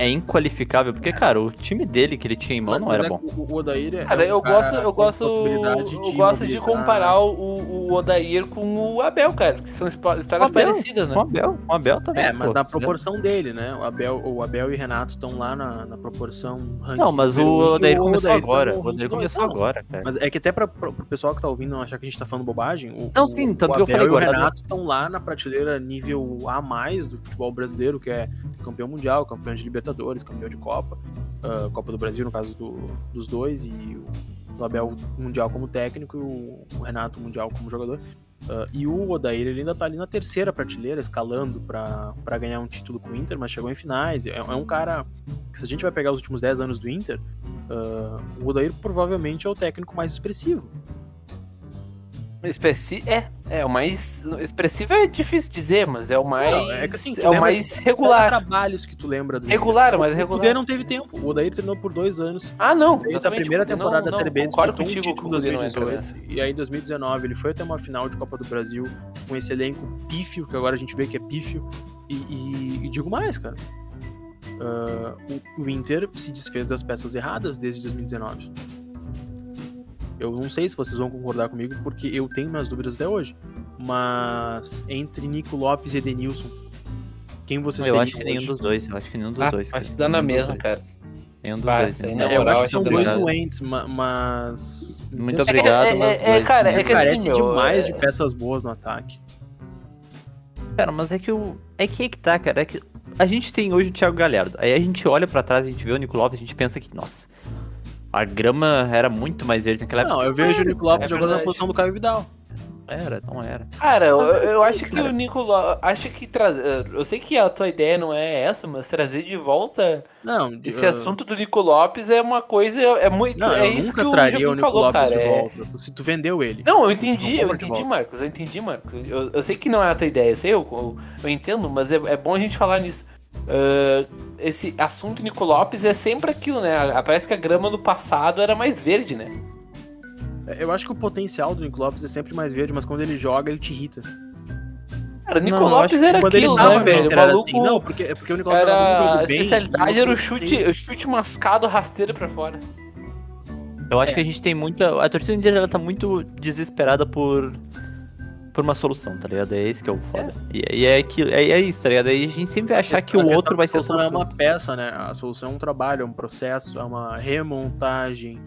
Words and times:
É 0.00 0.08
inqualificável. 0.08 0.94
Porque, 0.94 1.12
cara, 1.12 1.38
o 1.38 1.50
time 1.50 1.84
dele 1.84 2.16
que 2.16 2.26
ele 2.26 2.34
tinha 2.34 2.56
em 2.56 2.60
mão 2.62 2.78
não 2.78 2.86
Mas 2.88 3.00
era 3.00 3.06
é 3.06 3.10
bom. 3.10 3.20
o, 3.36 3.54
Odair 3.54 3.94
é 3.96 4.04
Cara, 4.06 4.22
um 4.22 4.26
eu 4.26 4.40
cara 4.40 4.54
gosto, 4.56 4.74
eu 4.76 4.92
gosto, 4.94 5.24
eu 5.24 5.84
de 5.84 6.12
gosto 6.12 6.46
de 6.46 6.58
comparar 6.58 7.18
o, 7.20 7.88
o 7.88 7.92
Odair 7.92 8.46
com 8.46 8.94
o 8.94 9.02
Abel, 9.02 9.30
cara, 9.34 9.60
que 9.60 9.68
são 9.70 9.86
histórias 9.86 10.26
Abel, 10.32 10.50
parecidas, 10.50 11.06
né? 11.06 11.12
Com 11.12 11.20
o 11.20 11.22
Abel, 11.24 11.58
o 11.68 11.72
Abel 11.74 12.00
também. 12.02 12.24
É, 12.24 12.32
mas 12.32 12.48
pô, 12.48 12.54
na 12.54 12.64
proporção 12.64 13.20
dele, 13.20 13.52
né? 13.52 13.74
O 13.74 13.84
Abel, 13.84 14.22
o 14.24 14.42
Abel 14.42 14.72
e 14.72 14.74
o 14.74 14.78
Renato 14.78 15.10
estão 15.10 15.36
lá 15.36 15.54
na, 15.54 15.84
na 15.84 15.98
proporção 15.98 16.60
Não, 16.96 17.12
mas 17.12 17.36
o 17.36 17.74
Odair 17.74 17.98
começou 17.98 18.30
Odair 18.30 18.40
tá 18.40 18.46
agora. 18.48 18.72
no 18.72 18.78
O 18.80 18.86
Odair 18.86 19.10
começou 19.10 19.42
Não, 19.42 19.50
agora, 19.50 19.84
cara. 19.84 20.02
Mas 20.02 20.16
é 20.16 20.30
que 20.30 20.38
até 20.38 20.50
pra, 20.50 20.66
pro, 20.66 20.94
pro 20.94 21.04
pessoal 21.04 21.34
que 21.34 21.42
tá 21.42 21.48
ouvindo 21.48 21.72
não 21.72 21.82
achar 21.82 21.98
que 21.98 22.06
a 22.06 22.08
gente 22.08 22.18
tá 22.18 22.24
falando 22.24 22.46
bobagem, 22.46 22.90
o, 22.90 23.12
Não, 23.14 23.28
sim, 23.28 23.52
tanto 23.54 23.72
o 23.72 23.74
que 23.74 23.80
eu 23.80 23.84
Abel 23.84 23.96
falei 23.96 24.06
e 24.06 24.08
o 24.08 24.12
guardado. 24.12 24.34
Renato 24.34 24.62
estão 24.62 24.84
lá 24.84 25.10
na 25.10 25.20
prateleira 25.20 25.78
nível 25.78 26.38
A 26.46 26.62
mais 26.62 27.06
do 27.06 27.18
futebol 27.18 27.52
brasileiro, 27.52 28.00
que 28.00 28.08
é 28.08 28.30
campeão 28.64 28.88
mundial, 28.88 29.26
campeão 29.26 29.54
de 29.54 29.62
Libertadores, 29.62 29.89
campeão 30.24 30.48
de 30.48 30.56
Copa, 30.56 30.98
ah, 31.42 31.68
Copa 31.72 31.92
do 31.92 31.98
Brasil, 31.98 32.24
no 32.24 32.30
caso 32.30 32.54
do- 32.56 32.90
dos 33.12 33.26
dois, 33.26 33.64
e 33.64 33.70
o, 33.70 34.04
o 34.58 34.64
Abel 34.64 34.94
mundial 35.18 35.48
como 35.50 35.66
técnico 35.68 36.16
e 36.16 36.20
o, 36.20 36.66
o 36.78 36.82
Renato 36.82 37.20
mundial 37.20 37.50
como 37.50 37.70
jogador. 37.70 37.98
Ah, 38.48 38.66
e 38.72 38.86
o 38.86 39.10
Odair 39.10 39.46
ele 39.46 39.60
ainda 39.60 39.74
tá 39.74 39.84
ali 39.84 39.96
na 39.96 40.06
terceira 40.06 40.52
prateleira, 40.52 41.00
escalando 41.00 41.60
pra 41.60 42.38
ganhar 42.38 42.60
um 42.60 42.66
título 42.66 42.98
com 42.98 43.10
o 43.10 43.16
Inter, 43.16 43.38
mas 43.38 43.50
chegou 43.50 43.70
em 43.70 43.74
finais. 43.74 44.24
É, 44.26 44.30
é 44.36 44.54
um 44.54 44.64
cara 44.64 45.04
que, 45.52 45.58
se 45.58 45.64
a 45.64 45.68
gente 45.68 45.82
vai 45.82 45.92
pegar 45.92 46.10
os 46.10 46.16
últimos 46.18 46.40
10 46.40 46.60
anos 46.60 46.78
do 46.78 46.88
Inter, 46.88 47.20
ah, 47.70 48.18
o 48.42 48.48
Odair 48.48 48.72
provavelmente 48.80 49.46
é 49.46 49.50
o 49.50 49.54
técnico 49.54 49.94
mais 49.94 50.12
expressivo. 50.12 50.64
Expressi 52.42 53.02
é, 53.06 53.24
é, 53.50 53.64
o 53.66 53.68
mais 53.68 54.24
expressivo 54.40 54.94
é 54.94 55.06
difícil 55.06 55.52
dizer, 55.52 55.86
mas 55.86 56.10
é 56.10 56.18
o 56.18 56.24
mais 56.24 56.50
Não, 56.50 56.70
é 56.72 56.88
que 56.88 56.94
assim, 56.96 57.14
é 57.20 57.20
o 57.28 57.32
lembra- 57.32 57.40
mais 57.40 57.76
regular. 57.76 58.28
trabalhos 58.28 58.86
que 58.86 58.96
tu 58.96 59.06
lembra 59.06 59.38
do 59.38 59.46
Regular, 59.46 59.98
mas 59.98 60.14
O 60.14 60.16
regular. 60.16 60.40
Kudê 60.40 60.54
não 60.54 60.64
teve 60.64 60.84
tempo. 60.84 61.18
O 61.20 61.26
Odair 61.28 61.52
treinou 61.52 61.76
por 61.76 61.92
dois 61.92 62.18
anos. 62.18 62.50
Ah, 62.58 62.74
não, 62.74 62.92
Desde 62.96 63.08
a 63.08 63.10
exatamente, 63.18 63.40
primeira 63.40 63.64
o 63.64 63.66
temporada 63.66 63.98
não- 63.98 64.10
da 64.10 64.16
Série 64.16 64.30
B, 64.30 64.46
disputou 64.46 64.72
um 64.72 64.76
contigo 64.78 65.02
que 65.02 65.08
título 65.10 65.28
o 65.28 65.32
em 65.32 65.36
Kudê 65.36 65.52
não 65.52 65.64
entra 65.64 65.80
2018. 65.80 66.32
E 66.32 66.40
aí 66.40 66.50
em 66.50 66.54
2019 66.54 67.26
ele 67.26 67.34
foi 67.34 67.50
até 67.50 67.62
uma 67.62 67.78
final 67.78 68.08
de 68.08 68.16
Copa 68.16 68.38
do 68.38 68.44
Brasil 68.46 68.84
com 69.28 69.36
esse 69.36 69.52
elenco 69.52 69.86
pífio, 70.08 70.46
que 70.46 70.56
agora 70.56 70.76
a 70.76 70.78
gente 70.78 70.96
vê 70.96 71.06
que 71.06 71.18
é 71.18 71.20
pífio. 71.20 71.68
E, 72.08 72.14
e- 72.14 72.80
e 72.86 72.88
digo 72.88 73.10
mais, 73.10 73.36
cara. 73.36 73.56
Ah, 74.62 75.14
o, 75.58 75.62
o 75.62 75.68
Inter 75.70 76.08
se 76.16 76.32
desfez 76.32 76.68
das 76.68 76.82
peças 76.82 77.14
erradas 77.14 77.58
desde 77.58 77.82
2019. 77.82 78.50
Eu 80.20 80.30
não 80.30 80.50
sei 80.50 80.68
se 80.68 80.76
vocês 80.76 80.96
vão 80.98 81.08
concordar 81.10 81.48
comigo, 81.48 81.74
porque 81.82 82.06
eu 82.08 82.28
tenho 82.28 82.50
minhas 82.50 82.68
dúvidas 82.68 82.94
até 82.94 83.08
hoje. 83.08 83.34
Mas 83.78 84.84
entre 84.88 85.26
Nico 85.26 85.56
Lopes 85.56 85.94
e 85.94 85.98
Edenilson, 85.98 86.48
quem 87.46 87.58
vocês 87.60 87.88
Eu 87.88 87.98
acho 87.98 88.16
que 88.16 88.22
nenhum 88.22 88.36
hoje? 88.36 88.46
dos 88.46 88.60
dois. 88.60 88.86
Eu 88.86 88.96
acho 88.96 89.10
que 89.10 89.16
nenhum 89.18 89.32
dos 89.32 89.42
Ah, 89.42 89.50
dois. 89.50 89.72
acho 89.72 89.90
que 89.90 89.96
dá 89.96 90.08
na 90.08 90.20
mesma, 90.22 90.56
cara. 90.56 90.80
Nenhum 91.42 91.56
dos 91.56 91.64
Bah, 91.64 91.80
dois. 91.82 91.98
né? 92.02 92.34
É, 92.34 92.36
eu 92.36 92.46
acho 92.48 92.62
que 92.64 92.68
são 92.68 92.82
dois 92.82 93.10
doentes, 93.10 93.60
ma- 93.62 93.88
mas. 93.88 95.00
Muito 95.10 95.40
obrigado, 95.40 95.86
É, 95.86 95.94
mas 95.94 96.20
é, 96.20 96.36
é, 96.36 96.42
cara, 96.42 96.68
é 96.68 96.72
que 96.74 96.80
assim, 96.80 96.92
Carece 96.92 97.24
meu, 97.28 97.34
demais 97.34 97.86
é- 97.86 97.92
de 97.92 97.98
peças 97.98 98.32
boas 98.34 98.62
no 98.62 98.70
ataque. 98.70 99.18
Cara, 100.76 100.92
mas 100.92 101.10
é 101.12 101.18
que 101.18 101.32
o. 101.32 101.56
É 101.78 101.86
que 101.86 102.04
é 102.04 102.08
que 102.08 102.18
tá, 102.18 102.38
cara. 102.38 102.60
É 102.60 102.64
que 102.64 102.80
a 103.18 103.26
gente 103.26 103.52
tem 103.52 103.72
hoje 103.72 103.90
o 103.90 103.92
Thiago 103.92 104.16
Galhardo. 104.16 104.56
Aí 104.60 104.72
a 104.72 104.78
gente 104.78 105.06
olha 105.08 105.26
pra 105.26 105.42
trás, 105.42 105.64
a 105.64 105.68
gente 105.68 105.84
vê 105.84 105.92
o 105.92 105.96
Nico 105.96 106.16
Lopes, 106.16 106.38
a 106.38 106.40
gente 106.40 106.54
pensa 106.54 106.78
que, 106.78 106.94
nossa, 106.94 107.26
a 108.12 108.24
grama 108.24 108.88
era 108.92 109.08
muito 109.08 109.44
mais 109.44 109.64
verde 109.64 109.82
naquela 109.82 110.02
época. 110.02 110.16
Não, 110.16 110.22
eu 110.24 110.34
vejo 110.34 110.62
o 110.62 110.64
Nico 110.64 110.84
Lopes 110.84 111.06
é 111.06 111.08
jogando 111.08 111.30
na 111.30 111.38
posição 111.40 111.66
do 111.66 111.74
Caio 111.74 111.92
Vidal. 111.92 112.26
Era, 112.92 113.22
não 113.24 113.40
era. 113.40 113.68
Cara, 113.78 114.06
eu, 114.06 114.20
eu 114.20 114.58
Mas, 114.58 114.74
acho 114.74 114.90
que 114.90 114.98
o 115.00 115.12
Nicolau. 115.12 115.78
Acho 115.80 116.08
que 116.10 116.26
trazer. 116.26 116.90
Eu 116.92 117.04
sei 117.04 117.20
que 117.20 117.38
a 117.38 117.48
tua 117.48 117.68
ideia 117.68 117.96
não 117.96 118.12
é 118.12 118.40
essa, 118.40 118.66
mas 118.66 118.88
trazer 118.88 119.22
de 119.22 119.36
volta 119.36 120.02
Não, 120.24 120.58
esse 120.64 120.84
eu- 120.84 120.90
assunto 120.90 121.24
do 121.24 121.36
Nico 121.36 121.60
Lopes 121.60 122.10
é 122.10 122.20
uma 122.20 122.42
coisa. 122.42 122.82
É 122.98 123.08
muito. 123.08 123.38
Não, 123.38 123.52
é 123.52 123.68
eu 123.68 123.72
isso 123.74 123.88
nunca 123.90 124.02
que 124.02 124.08
o 124.08 124.10
traria 124.10 124.32
Jobim 124.32 124.44
o 124.46 124.54
Nico 124.56 124.60
falou, 124.66 124.82
Lopes 124.86 125.00
cara. 125.00 125.08
de 125.08 125.22
é- 125.22 125.28
volta. 125.28 125.78
Se 125.78 125.92
tu 125.92 126.02
vendeu 126.02 126.42
ele. 126.42 126.64
Não, 126.66 126.78
eu 126.80 126.84
Não 126.86 126.90
entendi, 126.90 127.38
eu 127.40 127.54
entendi. 127.54 127.84
Marcos, 127.84 128.20
eu 128.20 128.26
entendi, 128.26 128.60
Marcos. 128.60 128.92
Eu, 128.92 129.30
eu 129.34 129.42
sei 129.44 129.54
que 129.54 129.68
não 129.68 129.80
é 129.84 129.88
a 129.88 129.94
tua 129.94 130.08
ideia, 130.08 130.30
eu 130.32 130.36
sei, 130.36 130.52
eu, 130.52 130.66
eu, 130.72 130.96
eu 131.22 131.28
entendo, 131.28 131.70
mas 131.70 131.92
é, 131.92 132.00
é 132.06 132.16
bom 132.16 132.34
a 132.34 132.40
gente 132.40 132.58
falar 132.58 132.80
nisso. 132.80 133.06
Ah, 133.48 134.06
esse 134.38 134.74
assunto 134.78 135.22
Nico 135.22 135.44
Lopes 135.44 135.84
é 135.84 135.94
sempre 135.94 136.30
aquilo, 136.30 136.60
né? 136.60 136.76
A- 136.76 137.02
Parece 137.02 137.26
que 137.26 137.34
a 137.34 137.36
grama 137.36 137.68
do 137.70 137.78
passado 137.78 138.40
era 138.40 138.54
mais 138.54 138.82
verde, 138.82 139.14
né? 139.16 139.30
Eu 140.58 140.72
acho 140.72 140.84
que 140.84 140.92
o 140.92 140.94
potencial 140.96 141.54
do 141.54 141.62
Nico 141.62 141.78
Lopes 141.78 142.02
é 142.02 142.08
sempre 142.08 142.34
mais 142.34 142.52
verde, 142.52 142.72
mas 142.72 142.84
quando 142.84 143.02
ele 143.02 143.16
joga, 143.16 143.50
ele 143.50 143.58
te 143.60 143.72
irrita. 143.72 144.00
Cara, 145.24 145.38
o 145.38 145.42
Nico 145.42 145.60
Não, 145.60 145.68
Lopes 145.68 146.02
era 146.02 146.18
aquilo, 146.18 146.56
tava 146.56 146.70
né, 146.70 146.78
no 146.78 146.84
velho? 146.84 147.08
O 147.08 147.12
era 147.12 147.26
maluco. 147.26 147.48
assim, 147.48 147.62
não, 147.62 147.80
porque, 147.80 148.02
é 148.02 148.14
porque 148.16 148.32
o 148.32 148.36
Nico 148.36 148.48
Lopes 148.48 148.62
jogava 148.64 148.82
Era, 148.90 149.12
a 149.22 149.26
bem, 149.26 149.36
especialidade 149.42 149.92
e 149.92 150.00
era 150.00 150.10
o 150.10 150.16
chute, 150.16 150.56
o 150.64 150.74
chute 150.74 151.06
mascado 151.08 151.66
rasteiro 151.68 152.12
pra 152.12 152.28
fora. 152.28 152.58
Eu 153.88 154.00
acho 154.00 154.10
É. 154.12 154.14
que 154.16 154.20
a 154.20 154.24
gente 154.24 154.42
tem 154.42 154.54
muita. 154.54 155.00
A 155.04 155.08
torcida 155.08 155.34
inteira 155.34 155.58
ela 155.58 155.68
tá 155.68 155.78
muito 155.78 156.24
desesperada 156.40 157.04
por. 157.06 157.52
Por 158.52 158.64
uma 158.64 158.74
solução, 158.74 159.16
tá 159.16 159.28
ligado? 159.28 159.52
É 159.52 159.62
esse 159.62 159.82
que 159.82 159.88
é 159.88 159.92
o 159.92 159.98
foda. 159.98 160.34
E, 160.52 160.80
e 160.80 160.86
é, 160.86 161.02
que, 161.02 161.22
é, 161.22 161.50
é 161.50 161.60
isso, 161.60 161.82
tá 161.82 161.88
ligado? 161.88 162.08
Aí 162.08 162.24
a 162.24 162.28
gente 162.28 162.50
sempre 162.50 162.72
vai 162.72 162.80
achar 162.80 162.98
A 162.98 163.02
que 163.02 163.16
o 163.16 163.26
outro 163.26 163.56
vai 163.56 163.68
ser 163.68 163.78
a 163.78 163.82
solução 163.82 164.10
solução. 164.10 164.20
É 164.20 164.24
uma 164.24 164.36
peça, 164.36 164.76
né? 164.76 164.90
A 164.94 165.14
solução 165.14 165.50
é 165.50 165.54
um 165.54 165.58
trabalho, 165.58 166.02
é 166.02 166.04
um 166.04 166.12
processo, 166.12 166.78
é 166.78 166.84
uma 166.84 167.16
remontagem, 167.16 168.40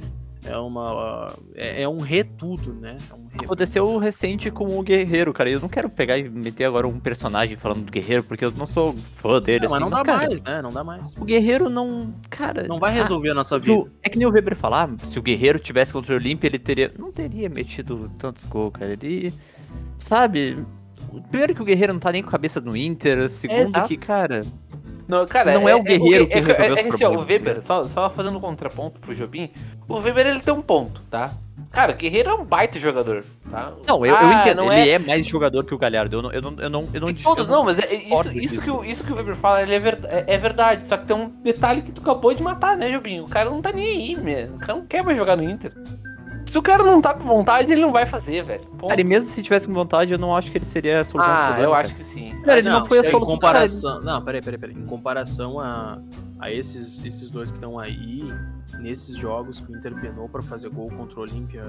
é 0.45 0.57
uma. 0.57 1.33
É, 1.55 1.83
é 1.83 1.89
um 1.89 1.99
retudo, 1.99 2.73
né? 2.73 2.97
É 3.09 3.13
um 3.13 3.27
re... 3.27 3.45
Aconteceu 3.45 3.97
recente 3.97 4.51
com 4.51 4.77
o 4.77 4.83
Guerreiro, 4.83 5.33
cara. 5.33 5.49
Eu 5.49 5.59
não 5.59 5.69
quero 5.69 5.89
pegar 5.89 6.17
e 6.17 6.29
meter 6.29 6.65
agora 6.65 6.87
um 6.87 6.99
personagem 6.99 7.55
falando 7.55 7.85
do 7.85 7.91
Guerreiro, 7.91 8.23
porque 8.23 8.43
eu 8.43 8.51
não 8.51 8.67
sou 8.67 8.93
fã 9.15 9.41
dele, 9.41 9.65
Não, 9.65 9.71
mas 9.71 9.81
assim. 9.81 9.83
não 9.83 9.89
mas, 9.89 9.99
dá 9.99 10.05
cara, 10.05 10.27
mais, 10.27 10.41
né? 10.41 10.61
Não 10.61 10.69
dá 10.69 10.83
mais. 10.83 11.13
O 11.17 11.25
Guerreiro 11.25 11.69
não. 11.69 12.13
Cara. 12.29 12.63
Não 12.67 12.77
vai 12.77 12.91
ah, 12.91 13.01
resolver 13.01 13.29
a 13.29 13.33
nossa 13.33 13.55
É 13.55 13.59
que 13.59 13.65
vida. 13.65 13.91
É 14.03 14.09
que 14.09 14.17
nem 14.17 14.27
o 14.27 14.31
Weber 14.31 14.55
falar, 14.55 14.89
se 15.03 15.17
o 15.17 15.21
Guerreiro 15.21 15.59
tivesse 15.59 15.93
contra 15.93 16.13
o 16.13 16.17
Olímpia, 16.17 16.47
ele 16.47 16.59
teria. 16.59 16.93
Não 16.97 17.11
teria 17.11 17.49
metido 17.49 18.11
tantos 18.17 18.43
gols, 18.45 18.73
cara. 18.73 18.91
Ele. 18.91 19.33
Sabe? 19.97 20.65
Primeiro 21.29 21.55
que 21.55 21.61
o 21.61 21.65
Guerreiro 21.65 21.93
não 21.93 21.99
tá 21.99 22.11
nem 22.11 22.21
com 22.21 22.29
a 22.29 22.31
cabeça 22.31 22.59
no 22.59 22.75
Inter. 22.75 23.29
Segundo 23.29 23.59
Exato. 23.59 23.87
que, 23.87 23.97
cara. 23.97 24.41
Não, 25.07 25.25
cara, 25.27 25.53
Não 25.53 25.67
é 25.67 25.75
o 25.75 25.83
Guerreiro 25.83 26.27
que 26.27 26.33
é, 26.33 26.39
resolveu 26.39 26.65
é, 26.65 26.71
os 26.71 26.77
é, 26.77 26.89
assim, 26.89 27.03
ó, 27.03 27.11
o 27.11 27.25
Weber, 27.25 27.55
né? 27.55 27.61
só, 27.61 27.85
só 27.87 28.09
fazendo 28.09 28.37
um 28.37 28.41
contraponto 28.41 28.99
pro 28.99 29.13
Jobim, 29.13 29.51
o 29.87 29.99
Weber 29.99 30.27
ele 30.27 30.39
tem 30.39 30.53
um 30.53 30.61
ponto, 30.61 31.01
tá? 31.09 31.31
Cara, 31.71 31.91
o 31.93 31.95
Guerreiro 31.95 32.29
é 32.29 32.33
um 32.35 32.43
baita 32.45 32.79
jogador, 32.79 33.23
tá? 33.49 33.73
Não, 33.87 34.05
eu, 34.05 34.11
eu 34.13 34.17
Ah, 34.17 34.41
entendo. 34.41 34.57
não 34.57 34.71
ele 34.71 34.89
é... 34.89 34.93
é... 34.93 34.99
mais 34.99 35.25
jogador 35.25 35.63
que 35.63 35.73
o 35.73 35.77
Galhardo. 35.77 36.17
Eu 36.17 36.21
não. 36.21 36.31
Eu 36.31 36.41
não, 36.41 36.51
eu 36.59 36.69
não, 36.69 36.89
eu 36.93 37.01
não, 37.01 37.13
todos, 37.13 37.47
eu 37.47 37.51
não, 37.51 37.63
mas 37.63 37.79
é, 37.79 37.93
isso, 37.95 38.37
isso, 38.37 38.61
que, 38.61 38.69
o- 38.69 38.83
isso 38.85 39.03
que 39.03 39.11
o 39.11 39.15
Weber 39.15 39.35
fala 39.35 39.61
ele 39.63 39.73
é, 39.75 39.79
ver- 39.79 39.99
é- 40.05 40.25
é 40.27 40.37
verdade. 40.37 40.87
Só 40.87 40.97
que 40.97 41.05
tem 41.05 41.15
um 41.15 41.29
detalhe 41.41 41.81
que 41.81 41.91
tu 41.91 42.01
acabou 42.01 42.33
de 42.33 42.43
matar, 42.43 42.77
né, 42.77 42.89
Jobim? 42.91 43.21
O 43.21 43.27
cara 43.27 43.49
não 43.49 43.61
tá 43.61 43.71
nem 43.71 43.85
aí, 43.87 44.15
meu. 44.15 44.55
O 44.55 44.59
cara 44.59 44.75
não 44.75 44.85
quer 44.85 45.03
mais 45.03 45.17
jogar 45.17 45.35
no 45.35 45.43
Inter. 45.43 45.71
Se 46.45 46.57
o 46.57 46.61
cara 46.61 46.83
não 46.83 47.01
tá 47.01 47.13
com 47.13 47.23
vontade, 47.23 47.71
ele 47.71 47.81
não 47.81 47.91
vai 47.91 48.05
fazer, 48.05 48.43
velho. 48.43 48.65
Ponto. 48.65 48.87
Cara, 48.87 48.99
e 48.99 49.03
mesmo 49.03 49.29
se 49.29 49.41
tivesse 49.41 49.65
com 49.65 49.73
vontade, 49.73 50.11
eu 50.13 50.19
não 50.19 50.35
acho 50.35 50.51
que 50.51 50.57
ele 50.57 50.65
seria 50.65 51.01
a 51.01 51.05
solução 51.05 51.31
dos 51.31 51.39
ah, 51.39 51.45
problemas, 51.45 51.65
eu 51.65 51.71
cara. 51.71 51.85
acho 51.85 51.95
que 51.95 52.03
sim. 52.03 52.41
Cara, 52.41 52.59
ele 52.59 52.69
não, 52.69 52.85
foi 52.85 52.97
a 52.97 53.01
em 53.01 53.03
solução. 53.05 53.33
comparação. 53.35 54.01
Não, 54.01 54.21
peraí, 54.23 54.41
peraí, 54.41 54.59
peraí. 54.59 54.75
Em 54.75 54.85
comparação 54.85 55.59
a, 55.59 56.01
a 56.39 56.51
esses, 56.51 57.03
esses 57.05 57.31
dois 57.31 57.49
que 57.49 57.57
estão 57.57 57.79
aí, 57.79 58.23
nesses 58.79 59.15
jogos 59.15 59.59
que 59.59 59.71
o 59.71 59.75
Inter 59.75 59.95
penou 59.95 60.27
pra 60.27 60.41
fazer 60.41 60.69
gol 60.69 60.89
contra 60.89 61.19
o 61.19 61.23
Olímpia, 61.23 61.63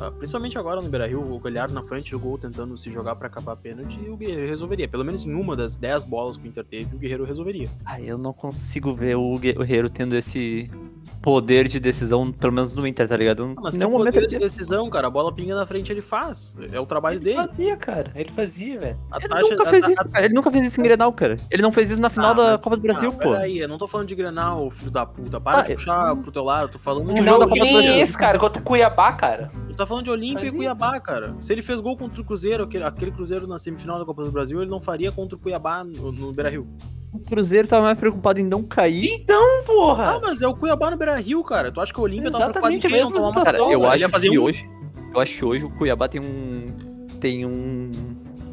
ah, 0.00 0.10
principalmente 0.10 0.58
agora 0.58 0.80
no 0.80 0.88
Beira 0.88 1.06
Rio, 1.06 1.20
o 1.20 1.38
Galhardo 1.38 1.74
na 1.74 1.82
frente 1.82 2.10
do 2.10 2.18
gol 2.18 2.38
tentando 2.38 2.76
se 2.76 2.90
jogar 2.90 3.16
pra 3.16 3.28
acabar 3.28 3.54
pênalti 3.56 4.00
e 4.02 4.08
o 4.08 4.16
Guerreiro 4.16 4.48
resolveria. 4.48 4.88
Pelo 4.88 5.04
menos 5.04 5.24
em 5.24 5.34
uma 5.34 5.54
das 5.54 5.76
10 5.76 6.04
bolas 6.04 6.36
que 6.36 6.46
o 6.46 6.48
Inter 6.48 6.64
teve, 6.64 6.96
o 6.96 6.98
Guerreiro 6.98 7.24
resolveria. 7.24 7.68
Ah, 7.84 8.00
eu 8.00 8.16
não 8.16 8.32
consigo 8.32 8.94
ver 8.94 9.16
o 9.16 9.38
Guerreiro 9.38 9.90
tendo 9.90 10.16
esse 10.16 10.70
poder 11.22 11.68
de 11.68 11.78
decisão, 11.80 12.30
pelo 12.32 12.52
menos 12.52 12.74
no 12.74 12.86
Inter, 12.86 13.08
tá 13.08 13.16
ligado? 13.16 13.54
Ah, 13.56 13.60
mas 13.62 13.76
que 13.76 13.82
é 13.82 13.86
momento 13.86 14.14
poder 14.14 14.18
ele 14.26 14.28
de 14.28 14.38
decisão, 14.38 14.88
cara. 14.90 15.06
A 15.06 15.10
bola 15.10 15.32
pinga 15.32 15.54
na 15.54 15.64
frente, 15.66 15.90
ele 15.92 16.02
faz. 16.02 16.54
É 16.72 16.78
o 16.80 16.86
trabalho 16.86 17.16
Ele 17.16 17.24
dele. 17.24 17.36
fazia, 17.36 17.76
cara. 17.76 18.12
Ele 18.14 18.30
fazia, 18.30 18.78
velho. 18.80 18.98
A 19.10 19.18
Ele 19.18 19.28
taxa- 19.28 19.42
nunca 19.50 19.62
a- 19.62 19.66
fez 19.70 19.84
a- 19.84 19.90
isso, 19.90 20.04
cara. 20.10 20.24
Ele 20.24 20.34
nunca 20.34 20.50
fez 20.50 20.64
isso 20.64 20.80
em 20.80 20.84
Grenal, 20.84 21.12
cara. 21.12 21.36
Ele 21.50 21.62
não 21.62 21.72
fez 21.72 21.90
isso 21.90 22.00
na 22.02 22.10
final 22.10 22.30
Ah, 22.30 22.34
da 22.34 22.50
mas- 22.52 22.60
Copa 22.60 22.76
do 22.76 22.82
Brasil, 22.82 23.10
ah, 23.16 23.22
pô. 23.22 23.30
Peraí, 23.32 23.58
eu 23.58 23.68
não 23.68 23.78
tô 23.78 23.86
falando 23.88 24.08
de 24.08 24.14
Grenal, 24.14 24.70
filho 24.70 24.90
da 24.90 25.04
puta. 25.06 25.40
Para 25.40 25.58
Ah, 25.60 25.62
de 25.62 25.74
puxar 25.74 26.16
pro 26.16 26.32
teu 26.32 26.44
lado, 26.44 26.64
eu 26.64 26.68
tô 26.68 26.78
falando 26.78 27.10
Um 27.10 27.14
de 27.14 27.22
jogo 27.22 27.46
que 27.52 27.60
nem 27.60 28.00
esse, 28.00 28.16
cara, 28.16 28.38
contra 28.38 28.60
o 28.60 28.64
Cuiabá, 28.64 29.12
cara. 29.12 29.50
Tu 29.68 29.74
tá 29.76 29.86
falando 29.86 30.04
de 30.04 30.10
Olímpia 30.10 30.46
e. 30.46 30.52
Cuiabá, 30.52 31.00
cara. 31.00 31.34
Se 31.40 31.52
ele 31.52 31.62
fez 31.62 31.80
gol 31.80 31.96
contra 31.96 32.20
o 32.20 32.24
Cruzeiro, 32.24 32.64
aquele, 32.64 32.84
aquele 32.84 33.10
Cruzeiro 33.10 33.46
na 33.46 33.58
semifinal 33.58 33.98
da 33.98 34.04
Copa 34.04 34.22
do 34.24 34.30
Brasil, 34.30 34.60
ele 34.62 34.70
não 34.70 34.80
faria 34.80 35.10
contra 35.10 35.36
o 35.36 35.38
Cuiabá 35.38 35.82
no, 35.84 36.12
no 36.12 36.32
Beira 36.32 36.50
Rio. 36.50 36.66
O 37.14 37.18
Cruzeiro 37.20 37.68
tava 37.68 37.84
mais 37.84 37.96
preocupado 37.98 38.40
em 38.40 38.44
não 38.44 38.62
cair. 38.62 39.06
Então, 39.06 39.60
Ah, 39.60 39.62
porra. 39.64 40.20
mas 40.22 40.42
é 40.42 40.48
o 40.48 40.54
Cuiabá 40.54 40.90
no 40.90 40.96
Beira 40.96 41.16
Rio, 41.16 41.42
cara. 41.44 41.70
Tu 41.70 41.80
acha 41.80 41.92
que 41.92 42.00
o 42.00 42.02
Olímpia 42.02 42.30
tava 42.30 42.44
preocupado 42.46 42.74
em 42.74 42.78
quem? 42.80 42.90
Não 42.90 42.96
mesma 42.98 43.12
tomar 43.14 43.28
uma 43.28 43.44
Cara, 43.44 43.58
eu 43.58 43.88
acho 43.88 44.08
fazer 44.10 44.28
que 44.30 44.38
um- 44.38 44.42
hoje. 44.42 44.68
Eu 45.14 45.20
acho 45.20 45.36
que 45.36 45.44
hoje 45.44 45.64
o 45.64 45.70
Cuiabá 45.70 46.08
tem 46.08 46.20
um. 46.20 46.74
Tem 47.20 47.46
um. 47.46 47.90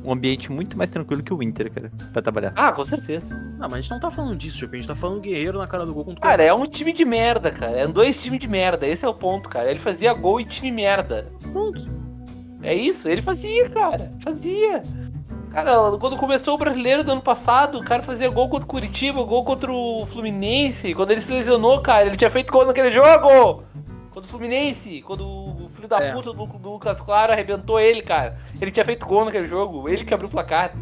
Um 0.04 0.12
ambiente 0.14 0.52
muito 0.52 0.76
mais 0.76 0.90
tranquilo 0.90 1.22
que 1.22 1.32
o 1.32 1.44
Inter, 1.44 1.72
cara, 1.72 1.92
pra 2.12 2.24
trabalhar. 2.24 2.54
Ah, 2.56 2.72
com 2.72 2.84
certeza. 2.84 3.30
Não, 3.60 3.70
mas 3.70 3.74
a 3.74 3.82
gente 3.82 3.92
não 3.92 4.00
tá 4.00 4.10
falando 4.10 4.36
disso. 4.36 4.68
A 4.72 4.76
gente 4.76 4.88
tá 4.88 4.96
falando 4.96 5.22
Guerreiro 5.22 5.60
na 5.60 5.68
cara 5.68 5.86
do 5.86 5.94
gol 5.94 6.04
contra 6.06 6.20
o 6.20 6.24
Cara, 6.24 6.44
é 6.44 6.52
um 6.52 6.66
time 6.66 6.92
de 6.92 7.06
merda, 7.06 7.52
cara. 7.52 7.78
Eram 7.78 7.92
dois 7.92 8.20
times 8.20 8.40
de 8.40 8.48
merda. 8.48 8.88
Esse 8.88 9.06
é 9.06 9.08
o 9.08 9.14
ponto, 9.14 9.48
cara. 9.48 9.70
Ele 9.70 9.78
fazia 9.78 10.12
gol 10.14 10.42
e 10.42 10.46
time 10.46 10.72
merda. 10.72 11.32
Pronto. 11.52 11.88
É 12.64 12.74
isso? 12.74 13.08
Ele 13.08 13.22
fazia, 13.22 13.70
cara. 13.70 14.12
Fazia. 14.24 14.82
Cara, 15.52 15.98
quando 16.00 16.16
começou 16.16 16.56
o 16.56 16.58
brasileiro 16.58 17.04
do 17.04 17.12
ano 17.12 17.22
passado, 17.22 17.78
o 17.80 17.84
cara 17.84 18.02
fazia 18.02 18.30
gol 18.30 18.48
contra 18.48 18.66
o 18.66 18.68
Curitiba, 18.70 19.22
gol 19.24 19.44
contra 19.44 19.72
o 19.72 20.06
Fluminense. 20.06 20.94
Quando 20.94 21.12
ele 21.12 21.22
se 21.22 21.32
lesionou, 21.32 21.82
cara, 21.82 22.06
ele 22.06 22.16
tinha 22.16 22.32
feito 22.32 22.52
gol 22.52 22.66
naquele 22.66 22.90
jogo! 22.90 23.64
Contra 24.12 24.28
o 24.28 24.32
Fluminense, 24.32 25.02
quando 25.02 25.26
o 25.26 25.70
filho 25.74 25.88
da 25.90 25.98
É. 25.98 26.14
puta 26.14 26.32
do, 26.34 26.46
do 26.46 26.72
Lucas 26.72 27.02
Claro 27.02 27.34
arrebentou 27.34 27.80
ele, 27.80 28.02
cara. 28.02 28.38
Ele 28.62 28.72
tinha 28.72 28.86
feito 28.86 29.06
gol 29.06 29.26
naquele 29.26 29.48
jogo, 29.48 29.90
ele 29.90 30.06
que 30.06 30.14
abriu 30.14 30.30
o 30.30 30.32
placar. 30.32 30.74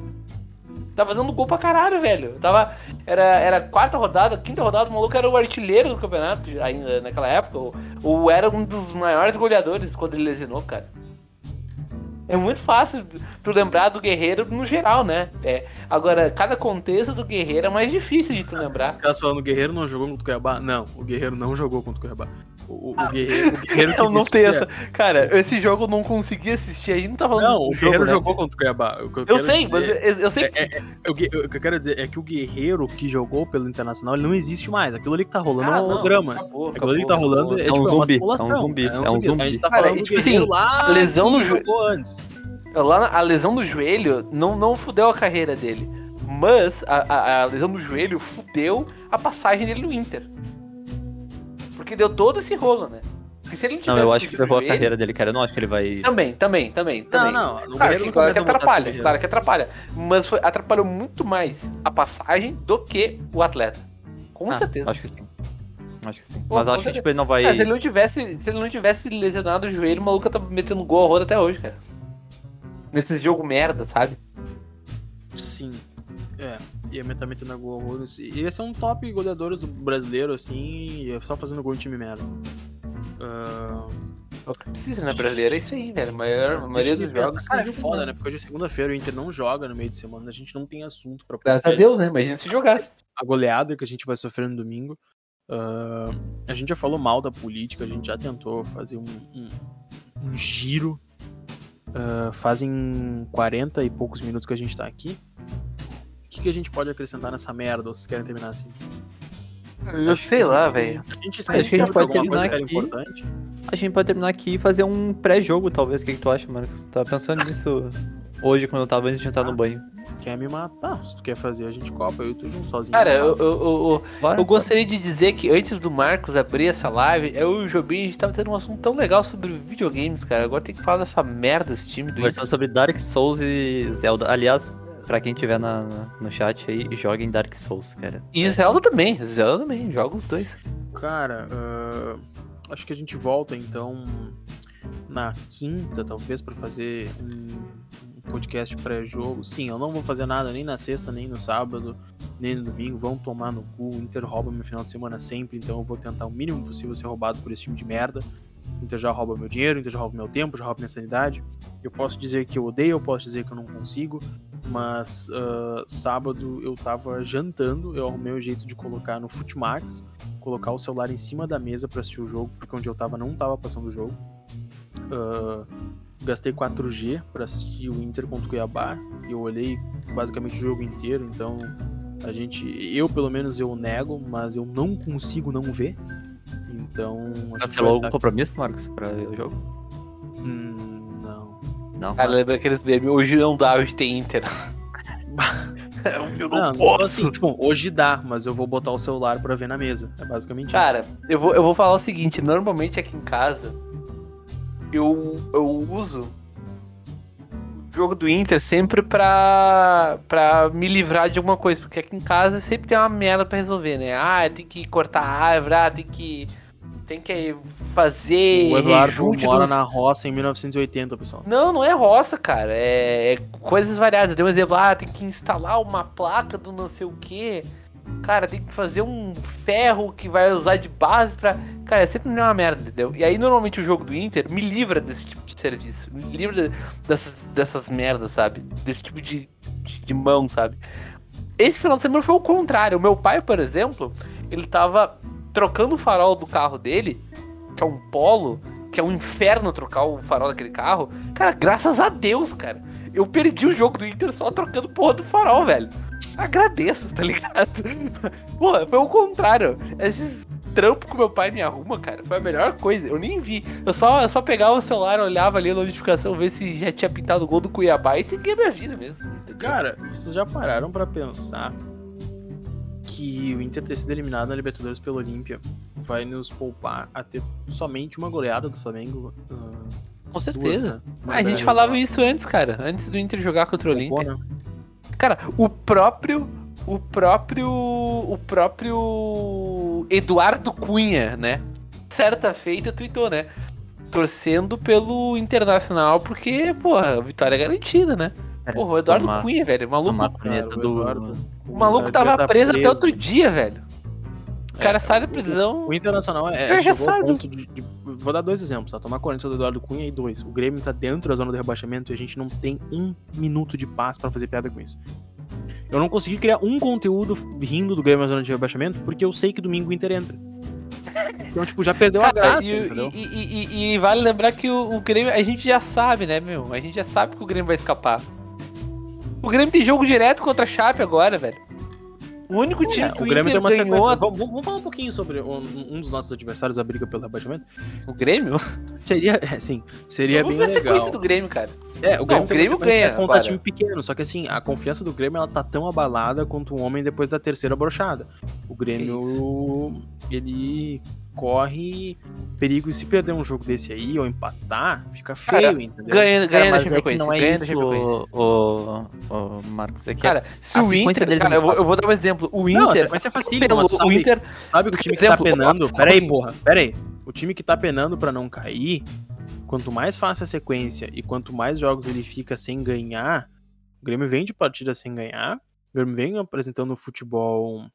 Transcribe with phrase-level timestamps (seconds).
[0.96, 2.38] Tava fazendo gol pra caralho, velho.
[2.42, 2.76] Tava.
[3.08, 7.28] Era, era quarta rodada, quinta rodada, o maluco era o artilheiro do campeonato ainda naquela
[7.28, 7.58] época.
[7.58, 10.90] Ou, ou era um dos maiores goleadores quando ele lesionou, cara.
[12.30, 13.04] É muito fácil
[13.42, 15.30] tu lembrar do Guerreiro no geral, né?
[15.44, 18.92] É, agora, cada contexto do Guerreiro é mais difícil de tu lembrar.
[18.92, 20.60] Os caras falando o Guerreiro não jogou contra o Cuiabá.
[20.60, 22.28] Não, o Guerreiro não jogou contra o Cuiabá.
[22.72, 24.68] O, o- Guerreiro, o Guerreiro que Eu não tenho que é- essa.
[24.94, 26.92] Cara, esse jogo eu não consegui assistir.
[26.92, 28.12] A gente não tá falando Não, o jogo, Guerreiro né?
[28.12, 28.98] jogou contra o Cuiabá.
[29.02, 30.60] O eu, Eu sei, dizer- mas eu, eu sei É, que.
[30.60, 34.16] é, é, o, que, eu quero dizer é que o Guerreiro que jogou pelo Internacional,
[34.18, 34.94] não existe mais.
[34.94, 36.34] Aquilo ali que tá rolando Ah, é não, holograma.
[36.34, 39.04] acabou, Aquilo ali que tá rolando é, É um zumbi, é um zumbi, é um
[39.06, 39.60] A gente zumbi.
[39.60, 42.18] tá Cara, falando e, do tipo assim, lá a lesão no jo- jogou antes.
[42.76, 45.90] Lá na- a lesão do joelho não, não fudeu a carreira dele.
[46.32, 50.30] Mas a, a- a lesão do joelho fudeu a passagem dele no Inter.
[51.90, 53.02] Porque deu todo esse rolo, né?
[53.42, 55.32] Porque se ele não Não, tivesse eu acho que levou a carreira dele, cara.
[55.32, 55.96] Eu não acho que ele vai.
[56.04, 57.34] Também, também, também, também.
[57.34, 57.78] Não, não.
[57.78, 59.70] Claro, sim, não claro que atrapalha, claro que atrapalha.
[59.96, 63.80] Mas foi- atrapalhou muito mais a passagem do que o atleta.
[64.36, 64.92] Com Ah, certeza.
[64.92, 65.28] Acho que sim.
[66.06, 66.42] Acho que sim.
[66.48, 67.44] Pô, Mas acho que tipo, ele não vai.
[67.44, 70.38] Ah, se ele não tivesse, se ele não tivesse lesionado o joelho, o maluco tá
[70.38, 71.76] metendo gol a roda até hoje, cara.
[72.94, 74.16] Nesse jogo merda, sabe?
[75.36, 75.72] Sim.
[76.40, 76.58] É,
[76.92, 78.18] ia meter metendo gol horrores.
[78.18, 81.78] E esse é um top goleadores do brasileiro, assim, e é só fazendo gol em
[81.78, 82.24] time merda.
[84.46, 85.54] É o que precisa, né, brasileiro?
[85.54, 86.10] É isso aí, velho.
[86.10, 87.48] A maior, a maioria dos jogos.
[87.48, 88.14] Cara, é foda, né?
[88.14, 90.66] Porque hoje é segunda-feira, o Inter não joga no meio de semana, a gente não
[90.66, 92.08] tem assunto pra Graças a Deus, né?
[92.08, 92.92] Imagina se jogasse.
[93.22, 94.98] a goleada que a gente vai sofrer no domingo.
[95.50, 96.10] Ah,
[96.48, 99.04] a gente já falou mal da política, a gente já tentou fazer um,
[99.36, 99.50] um-
[100.24, 101.00] um giro.
[101.94, 105.18] Ah, fazem 40 e poucos minutos que a gente tá aqui.
[106.30, 107.90] O que, que a gente pode acrescentar nessa merda?
[107.90, 108.68] Ou vocês querem terminar assim?
[109.94, 111.02] Eu sei lá, velho.
[111.10, 112.76] A gente Acho que a gente de pode alguma coisa terminar que era aqui.
[112.78, 113.26] importante.
[113.72, 116.02] A gente pode terminar aqui e fazer um pré-jogo, talvez.
[116.02, 116.86] O que, que tu acha, Marcos?
[116.92, 117.86] Tava pensando nisso
[118.44, 119.82] hoje, quando eu tava antes de entrar no banho.
[120.22, 121.04] Quer me matar?
[121.06, 122.22] Se tu quer fazer, a gente copa.
[122.22, 122.92] Eu e tu junto sozinho.
[122.92, 126.68] Cara, eu, eu, eu, eu- Vai, eu gostaria de dizer que antes do Marcos abrir
[126.68, 129.54] essa live, eu e o Jobim, a gente tava tendo um assunto tão legal sobre
[129.54, 130.44] videogames, cara.
[130.44, 134.30] Agora tem que falar dessa merda desse time do Conversando sobre Dark Souls e Zelda.
[134.30, 134.76] Aliás,
[135.10, 138.22] pra quem tiver na, na- no chat aí, joguem Dark Souls, cara.
[138.32, 140.56] E Zelda também, Zelda também, joga os dois.
[140.94, 142.16] Cara, ah,
[142.70, 144.06] acho que a gente volta então
[145.10, 147.56] na quinta, talvez, pra fazer um,
[148.20, 149.44] um podcast pré-jogo.
[149.44, 151.98] Sim, eu não vou fazer nada nem na sexta, nem no sábado,
[152.40, 152.96] nem no domingo.
[153.00, 153.90] Vão tomar no cu.
[153.90, 156.94] O Inter rouba meu final de semana sempre, então eu vou tentar o mínimo possível
[156.94, 158.20] ser roubado por esse time de merda.
[158.80, 160.88] O Inter já rouba meu dinheiro, o Inter já rouba meu tempo, já rouba minha
[160.88, 161.44] sanidade.
[161.84, 164.20] Eu posso dizer que eu odeio, eu posso dizer que eu não consigo,
[164.70, 170.04] mas ah, sábado eu tava jantando, eu arrumei o jeito de colocar no Futimax,
[170.40, 173.18] colocar o celular em cima da mesa pra assistir o jogo, porque onde eu tava
[173.18, 174.14] não tava passando o jogo.
[175.12, 175.66] Ah,
[176.24, 178.98] gastei 4G pra assistir o Inter contra o Cuiabá,
[179.28, 179.78] e eu olhei
[180.14, 181.58] basicamente o jogo inteiro, então
[182.24, 182.66] a gente,
[182.96, 185.96] eu pelo menos eu nego, mas eu não consigo não ver.
[186.74, 189.56] Então, Cancelou algum tá- compromisso, Marcos, ver o jogo?
[190.40, 190.89] Hum,
[192.00, 192.16] não.
[192.16, 193.10] Cara, lembra aqueles memes?
[193.10, 194.44] Hoje não dá, hoje tem Inter.
[196.40, 197.04] eu não, Não, posso.
[197.04, 200.12] assim, tipo, hoje dá, mas eu vou botar o celular pra ver na mesa.
[200.20, 203.76] É basicamente Cara, eu vou, eu vou falar o seguinte, normalmente aqui em casa
[204.92, 206.28] eu, eu uso
[207.92, 212.20] o jogo do Inter sempre pra, pra me livrar de alguma coisa, porque aqui em
[212.22, 214.16] casa sempre tem uma merda pra resolver, né?
[214.16, 216.48] Ah, tem que cortar a árvore, ah, tem que
[217.10, 217.56] tem que
[217.96, 218.72] fazer.
[218.72, 221.44] O Eduardo mora dos- na roça em 1980, pessoal.
[221.46, 222.72] Não, não é roça, cara.
[222.74, 224.30] É, é coisas variadas.
[224.30, 227.64] Eu dei um exemplo, ah, tem que instalar uma placa do não sei o que.
[228.24, 231.58] Cara, tem que fazer um ferro que vai usar de base pra.
[231.86, 233.12] Cara, é sempre uma merda, entendeu?
[233.16, 236.10] E aí, normalmente, o jogo do Inter me livra desse tipo de serviço.
[236.14, 236.72] Me livra
[237.08, 238.62] dessas, dessas merdas, sabe?
[238.86, 239.50] Desse tipo de,
[239.84, 240.78] de, de mão, sabe?
[241.58, 242.98] Esse final de semana foi o contrário.
[242.98, 244.14] O meu pai, por exemplo,
[244.50, 245.18] ele tava
[245.60, 247.22] trocando o farol do carro dele,
[247.76, 248.62] que é um polo,
[248.94, 251.10] que é um inferno trocar o farol daquele carro.
[251.36, 252.82] Cara, graças a Deus, cara.
[253.14, 255.90] Eu perdi o jogo do Inter só trocando porra do farol, velho.
[256.38, 257.84] Agradeço, tá ligado?
[258.58, 259.78] Porra, foi o contrário.
[260.00, 263.10] Esses trampos que meu pai me arruma, cara, foi a melhor coisa.
[263.10, 263.66] Eu nem vi.
[263.86, 267.10] Eu só, eu só pegava o celular, olhava ali a notificação, ver se já tinha
[267.10, 269.30] pintado o gol do Cuiabá e seguia minha vida mesmo.
[269.58, 271.74] Cara, vocês já pararam pra pensar
[273.20, 275.60] que o Inter ter sido eliminado na Libertadores pelo Olímpia
[275.98, 279.34] vai nos poupar a ter somente uma goleada do Flamengo?
[279.52, 279.56] ah,
[280.26, 280.94] Com duas, certeza.
[280.96, 281.02] né?
[281.26, 282.78] Uma Ah, a gente falava isso antes, cara.
[282.82, 284.36] Antes do Inter jogar contra o Olímpia.
[284.36, 284.40] né?
[285.18, 286.50] Cara, o próprio.
[286.88, 287.70] O próprio.
[287.70, 290.08] O próprio.
[290.10, 291.62] Eduardo Cunha, né?
[292.10, 293.48] Certa feita tweetou, né?
[294.12, 298.32] Torcendo pelo Internacional, porque, porra, a vitória é garantida, né?
[298.74, 299.88] Porra, o Eduardo tomar- Cunha, velho.
[299.88, 300.80] O maluco, Cara, o do.
[301.02, 301.34] Eduardo-
[301.68, 303.82] o maluco Ele tava devia tá preso, até outro dia, velho.
[304.76, 305.88] O cara É, sai da prisão.
[305.88, 309.00] O Internacional é, É chegou ao ponto de, de- Vou dar dois exemplos, tá?
[309.00, 310.42] Tomar 40 do Eduardo Cunha e dois.
[310.42, 313.76] O Grêmio tá dentro da zona do rebaixamento e a gente não tem um minuto
[313.78, 314.98] de paz pra fazer piada com isso.
[315.92, 319.34] Eu não consegui criar um conteúdo rindo do Grêmio na zona de rebaixamento porque eu
[319.34, 320.38] sei que domingo o Inter entra.
[321.50, 323.12] Então, tipo, já perdeu a Cara, graça, e, entendeu?
[323.14, 326.40] e- e- e- e vale lembrar que o, o Grêmio, a gente já sabe, né,
[326.40, 326.72] meu?
[326.72, 328.22] A gente já sabe que o Grêmio vai escapar.
[329.42, 331.58] O Grêmio tem jogo direto contra a Chape agora, velho.
[332.50, 334.10] O único time É, que o o, Grêmio Inter tem uma ganhou...
[334.10, 334.16] sequência.
[334.20, 337.64] Vamos, vamos falar um pouquinho sobre um, um dos nossos adversários da briga pelo rebaixamento?
[338.08, 338.56] O Grêmio?
[338.96, 341.12] Seria, é, sim, seria Vamos bem ver a sequência legal.
[341.12, 341.70] do Grêmio, cara.
[342.02, 343.42] É, o Grêmio, o tem uma Grêmio sequência ganha contra agora.
[343.42, 346.82] time pequeno, só que assim, a confiança do Grêmio ela tá tão abalada quanto um
[346.82, 348.28] homem depois da terceira brochada.
[348.68, 349.94] O Grêmio,
[350.32, 351.00] ele
[351.36, 352.18] corre
[352.58, 352.90] perigo.
[352.90, 356.14] E se perder um jogo desse aí ou empatar, fica Cara, feio, entendeu?
[356.14, 360.08] Ganha, Cara, ganha da mas é não é isso, o, o, Marcos.
[360.08, 361.28] É que Cara, se o Inter.
[361.28, 362.50] deles Cara, não eu vou, eu vou dar um exemplo.
[362.52, 363.06] O Não, Inter.
[363.06, 363.08] é
[363.68, 364.42] pelo- mas tu o sabe- Inter.
[364.72, 365.94] Sabe que o time que exemplo, tá penando.
[365.94, 366.96] Pera aí, porra, pera aí.
[367.26, 369.04] O time que tá penando pra não cair,
[369.68, 373.48] quanto mais fácil a sequência e quanto mais jogos ele fica sem ganhar,
[374.02, 377.86] o Grêmio vem de partida sem ganhar, o Grêmio vem apresentando um futebol.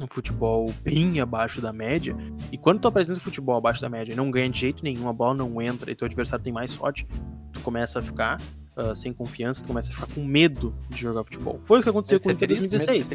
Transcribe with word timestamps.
Um 0.00 0.08
futebol 0.08 0.72
bem 0.82 1.20
abaixo 1.20 1.60
da 1.60 1.72
média. 1.72 2.16
E 2.50 2.58
quando 2.58 2.80
tu 2.80 2.88
apresenta 2.88 3.16
um 3.16 3.22
futebol 3.22 3.56
abaixo 3.56 3.80
da 3.80 3.88
média 3.88 4.12
e 4.12 4.16
não 4.16 4.28
ganha 4.28 4.50
de 4.50 4.58
jeito 4.58 4.82
nenhum, 4.82 5.08
a 5.08 5.12
bola 5.12 5.34
não 5.34 5.62
entra 5.62 5.90
e 5.90 5.94
teu 5.94 6.06
adversário 6.06 6.42
tem 6.42 6.52
mais 6.52 6.72
sorte, 6.72 7.06
tu 7.52 7.60
começa 7.60 8.00
a 8.00 8.02
ficar 8.02 8.40
ah, 8.76 8.94
sem 8.96 9.12
confiança, 9.12 9.62
tu 9.62 9.66
começa 9.68 9.90
a 9.90 9.92
ficar 9.94 10.06
com 10.14 10.22
medo 10.24 10.74
de 10.90 11.00
jogar 11.02 11.22
futebol. 11.24 11.60
Foi 11.64 11.78
isso 11.78 11.84
que 11.84 11.90
aconteceu 11.90 12.18
com 12.20 12.28
o 12.28 12.32
Inter 12.32 12.44
em 12.46 12.54
2016. 12.54 13.10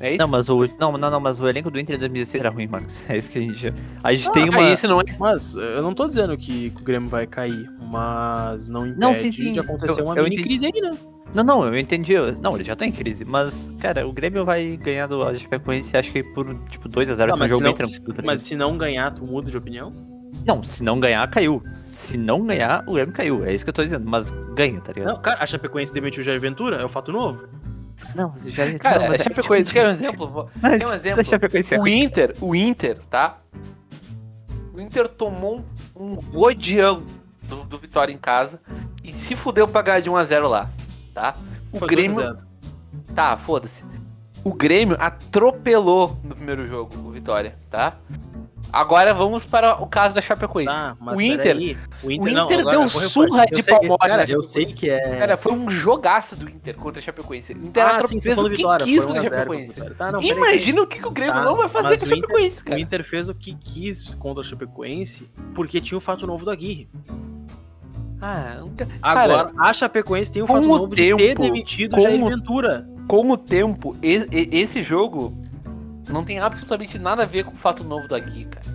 É 0.00 0.10
isso? 0.12 0.18
Não, 0.18 0.28
mas 0.28 0.48
o, 0.48 0.66
não, 0.78 0.92
não, 0.98 1.10
não, 1.10 1.20
mas 1.20 1.40
o 1.40 1.48
elenco 1.48 1.70
do 1.70 1.78
Inter 1.78 1.96
em 1.96 1.98
2016 1.98 2.40
era 2.40 2.50
ruim, 2.50 2.66
Marcos. 2.66 3.04
É 3.08 3.16
isso 3.16 3.30
que 3.30 3.38
a 3.38 3.42
gente. 3.42 3.72
A 4.02 4.12
gente 4.12 4.28
Ah, 4.28 4.32
tem 4.32 4.48
uma. 4.48 4.70
Esse 4.70 4.86
não 4.88 5.00
é. 5.00 5.04
Mas 5.18 5.56
eh, 5.56 5.76
eu 5.78 5.82
não 5.82 5.94
tô 5.94 6.06
dizendo 6.08 6.36
que 6.36 6.72
o 6.80 6.82
Grêmio 6.82 7.08
vai 7.08 7.26
cair, 7.26 7.68
mas 7.80 8.68
não 8.68 8.86
impede 8.86 9.00
Não, 9.00 9.14
sim, 9.14 9.30
sim, 9.30 9.52
de 9.52 9.60
acontecer 9.60 10.00
eu- 10.00 10.04
uma 10.04 10.14
eu 10.16 10.24
mini 10.24 10.36
entendi. 10.36 10.48
crise 10.48 10.66
aí, 10.66 10.80
né? 10.80 10.96
Não, 11.34 11.44
não, 11.44 11.66
eu 11.66 11.78
entendi. 11.78 12.12
eu- 12.14 12.32
Não, 12.40 12.54
ele 12.54 12.64
já 12.64 12.74
tá 12.74 12.86
em 12.86 12.92
crise. 12.92 13.24
Mas, 13.24 13.70
cara, 13.80 14.06
o 14.08 14.12
Grêmio 14.12 14.44
vai 14.44 14.76
ganhar 14.78 15.06
do 15.06 15.22
a 15.22 15.34
Chapecoense, 15.34 15.96
acho 15.96 16.10
que 16.10 16.22
por, 16.22 16.54
tipo, 16.68 16.88
2x0. 16.88 17.16
Tá, 17.18 17.26
Tá, 17.28 17.34
um 17.34 17.38
mas, 17.38 17.48
se 17.50 17.54
jogo 17.54 17.64
não, 17.64 17.74
bem 17.74 17.86
tranquilo. 17.86 18.14
tá 18.14 18.22
mas 18.24 18.40
se 18.42 18.56
não 18.56 18.78
ganhar, 18.78 19.10
tu 19.12 19.24
muda 19.26 19.50
de 19.50 19.56
opinião? 19.56 19.92
Não, 20.46 20.62
se 20.64 20.82
não 20.82 20.98
ganhar, 20.98 21.28
caiu. 21.28 21.62
Se 21.86 22.16
não 22.16 22.46
ganhar, 22.46 22.84
o 22.86 22.94
Grêmio 22.94 23.12
caiu. 23.14 23.44
É 23.44 23.52
isso 23.52 23.64
que 23.64 23.70
eu 23.70 23.74
tô 23.74 23.84
dizendo. 23.84 24.08
Mas 24.08 24.30
ganha, 24.54 24.80
tá 24.80 24.92
ligado? 24.92 25.14
Não, 25.14 25.20
cara, 25.22 25.42
a 25.42 25.46
Chapecoense 25.46 25.92
demitiu 25.92 26.22
o 26.22 26.24
Jair 26.24 26.40
Ventura, 26.40 26.76
é 26.76 26.84
o 26.84 26.88
fato 26.88 27.12
novo. 27.12 27.46
Não, 28.14 28.30
você 28.30 28.50
já. 28.50 28.78
Cara, 28.78 29.00
não, 29.00 29.06
a 29.06 29.08
mas 29.10 29.20
é- 29.20 29.24
Chapecoense, 29.24 29.72
quer 29.72 29.86
um 29.86 29.90
exemplo? 29.90 30.50
Quer 30.60 30.86
um 30.86 30.94
exemplo? 30.94 31.20
É 31.74 31.80
O. 31.80 31.86
Inter, 31.88 32.34
o 32.40 32.54
Inter, 32.54 32.98
tá? 33.10 33.38
O 34.72 34.80
Inter 34.80 35.08
tomou 35.08 35.64
um, 35.96 36.12
um 36.12 36.14
rodeão 36.14 37.02
do, 37.42 37.64
do 37.64 37.78
Vitória 37.78 38.12
em 38.12 38.18
casa 38.18 38.60
e 39.02 39.12
se 39.12 39.34
fudeu 39.34 39.66
pra 39.66 39.82
ganhar 39.82 40.00
de 40.00 40.10
1x0 40.10 40.46
lá, 40.48 40.70
tá? 41.12 41.34
O 41.72 41.78
Foi 41.80 41.88
Grêmio. 41.88 42.14
2 42.16 42.26
a 42.28 42.32
0. 42.34 42.48
Tá, 43.14 43.36
foda-se. 43.36 43.84
O 44.44 44.54
Grêmio 44.54 44.96
atropelou 45.00 46.16
no 46.22 46.36
primeiro 46.36 46.66
jogo 46.68 46.94
o 46.96 47.10
Vitória, 47.10 47.56
tá? 47.68 47.96
Agora 48.72 49.14
vamos 49.14 49.46
para 49.46 49.82
o 49.82 49.86
caso 49.86 50.14
da 50.14 50.20
Chapecoense. 50.20 50.68
Tá, 50.68 50.96
mas 51.00 51.16
o 51.18 51.22
Inter, 51.22 51.56
o 52.02 52.06
o 52.06 52.10
Inter, 52.12 52.32
não, 52.32 52.44
Inter 52.44 52.60
agora 52.60 52.76
deu 52.76 52.82
eu 52.84 52.88
vou 52.88 53.02
surra 53.08 53.46
de 53.46 53.62
Palmole 53.62 53.98
Cara, 53.98 54.30
eu 54.30 54.42
sei 54.42 54.66
que 54.66 54.90
é... 54.90 55.16
Cara, 55.18 55.36
foi 55.38 55.52
um 55.52 55.70
jogaço 55.70 56.36
do 56.36 56.48
Inter 56.50 56.74
contra 56.76 57.00
a 57.00 57.02
Chapecoense. 57.02 57.54
O 57.54 57.66
Inter 57.66 57.82
ah, 57.86 58.00
o 58.04 58.08
que 58.08 58.18
Vitória, 58.18 58.84
quis 58.84 59.04
contra 59.04 59.20
a 59.20 59.24
1 59.24 59.26
a 59.26 59.28
0 59.28 59.30
contra 59.30 59.36
o 59.36 59.38
Chapecoense. 59.38 59.94
Tá, 59.96 60.12
não. 60.12 60.20
Imagina 60.20 60.82
o 60.82 60.86
que, 60.86 60.98
que 61.00 61.08
o 61.08 61.10
Grêmio 61.10 61.34
Tá, 61.34 61.44
não 61.44 61.56
vai 61.56 61.68
fazer 61.68 61.98
com 61.98 62.04
a 62.04 62.08
o 62.08 62.10
Inter- 62.12 62.20
Chapecoense, 62.20 62.60
O 62.60 62.64
cara. 62.64 62.80
Inter 62.80 63.04
fez 63.04 63.28
o 63.28 63.34
que 63.34 63.54
quis 63.54 64.14
contra 64.14 64.42
a 64.42 64.46
Chapecoense 64.46 65.30
porque 65.54 65.80
tinha 65.80 65.96
o 65.96 66.00
fato 66.00 66.26
novo 66.26 66.44
do 66.44 66.50
Aguirre. 66.50 66.88
Ah, 68.20 68.58
um 68.64 68.74
ca- 68.74 68.86
Agora, 69.00 69.44
cara, 69.46 69.52
a 69.58 69.72
Chapecoense 69.72 70.32
tem 70.32 70.42
o 70.42 70.46
fato 70.46 70.58
o 70.64 70.66
novo 70.66 70.88
de 70.88 70.96
ter 70.96 71.16
tempo, 71.16 71.42
demitido 71.42 71.96
o 71.96 72.00
Jair 72.00 72.22
o- 72.22 72.28
Ventura. 72.28 72.86
com 73.06 73.30
o 73.30 73.36
tempo, 73.36 73.96
esse 74.02 74.82
jogo 74.82 75.32
não 76.08 76.24
tem 76.24 76.38
absolutamente 76.38 76.98
nada 76.98 77.22
a 77.22 77.26
ver 77.26 77.44
com 77.44 77.52
o 77.54 77.56
fato 77.58 77.82
novo 77.84 78.06
do 78.08 78.14
Agui, 78.14 78.44
cara. 78.44 78.66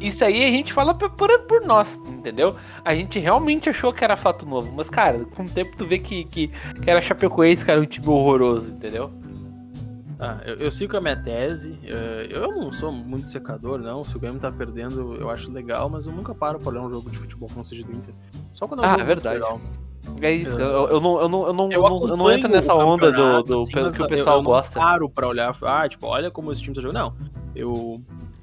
Isso 0.00 0.24
aí 0.24 0.42
a 0.44 0.48
gente 0.48 0.72
fala 0.72 0.94
por, 0.94 1.10
por, 1.10 1.60
nós, 1.64 1.96
entendeu? 2.08 2.56
A 2.84 2.92
gente 2.94 3.18
realmente 3.20 3.68
achou 3.68 3.92
que 3.92 4.02
era 4.02 4.16
fato 4.16 4.44
novo, 4.44 4.72
mas, 4.74 4.90
cara, 4.90 5.24
com 5.24 5.44
o 5.44 5.48
tempo 5.48 5.76
tu 5.76 5.86
vê 5.86 5.98
que, 5.98 6.24
que, 6.24 6.48
que 6.48 6.90
era 6.90 7.00
Chapecoense, 7.00 7.64
cara, 7.64 7.80
um 7.80 7.84
time 7.86 8.08
horroroso, 8.08 8.70
entendeu? 8.72 9.12
Ah, 10.18 10.40
eu, 10.44 10.54
eu 10.56 10.70
sigo 10.70 10.96
a 10.96 11.00
minha 11.00 11.16
tese. 11.16 11.78
eh, 11.84 12.28
Eu 12.30 12.48
não 12.52 12.72
sou 12.72 12.92
muito 12.92 13.28
secador, 13.28 13.78
não. 13.80 14.04
Se 14.04 14.16
o 14.16 14.20
Grêmio 14.20 14.40
tá 14.40 14.52
perdendo, 14.52 15.16
eu 15.16 15.28
acho 15.28 15.50
legal, 15.50 15.88
mas 15.88 16.06
eu 16.06 16.12
nunca 16.12 16.32
paro 16.34 16.58
pra 16.60 16.68
olhar 16.70 16.82
um 16.82 16.90
jogo 16.90 17.10
de 17.10 17.18
futebol 17.18 17.50
não 17.56 17.64
seja 17.64 17.84
do 17.84 17.92
Inter. 17.92 18.14
Só 18.52 18.68
quando 18.68 18.84
é 18.84 18.86
um 18.86 18.88
Ah, 18.88 18.90
jogo 18.90 19.02
é 19.02 19.04
verdade. 19.06 19.34
legal. 19.40 19.60
É 20.22 20.30
isso, 20.32 20.56
eu, 20.58 20.88
eu 20.88 21.00
não, 21.00 21.20
eu, 21.20 21.28
não, 21.28 21.46
eu, 21.46 21.52
não, 21.52 21.64
Eu 21.72 21.82
eu, 21.82 22.16
não, 22.16 22.30
eu 22.30 22.36
entro 22.36 22.48
nessa 22.50 22.74
onda 22.74 23.10
do, 23.10 23.42
do 23.42 23.62
assim, 23.62 23.72
que 23.72 23.78
o 24.02 24.04
eu- 24.04 24.08
pessoal 24.08 24.36
eu 24.36 24.42
não 24.42 24.50
gosta. 24.50 24.78
paro 24.78 25.10
pra 25.10 25.26
olhar, 25.28 25.56
ah, 25.62 25.88
tipo, 25.88 26.06
olha 26.06 26.30
como 26.30 26.52
esse 26.52 26.62
time 26.62 26.74
tá 26.74 26.80
jogando. 26.80 26.94
Não, 26.96 27.14
eu, 27.56 28.00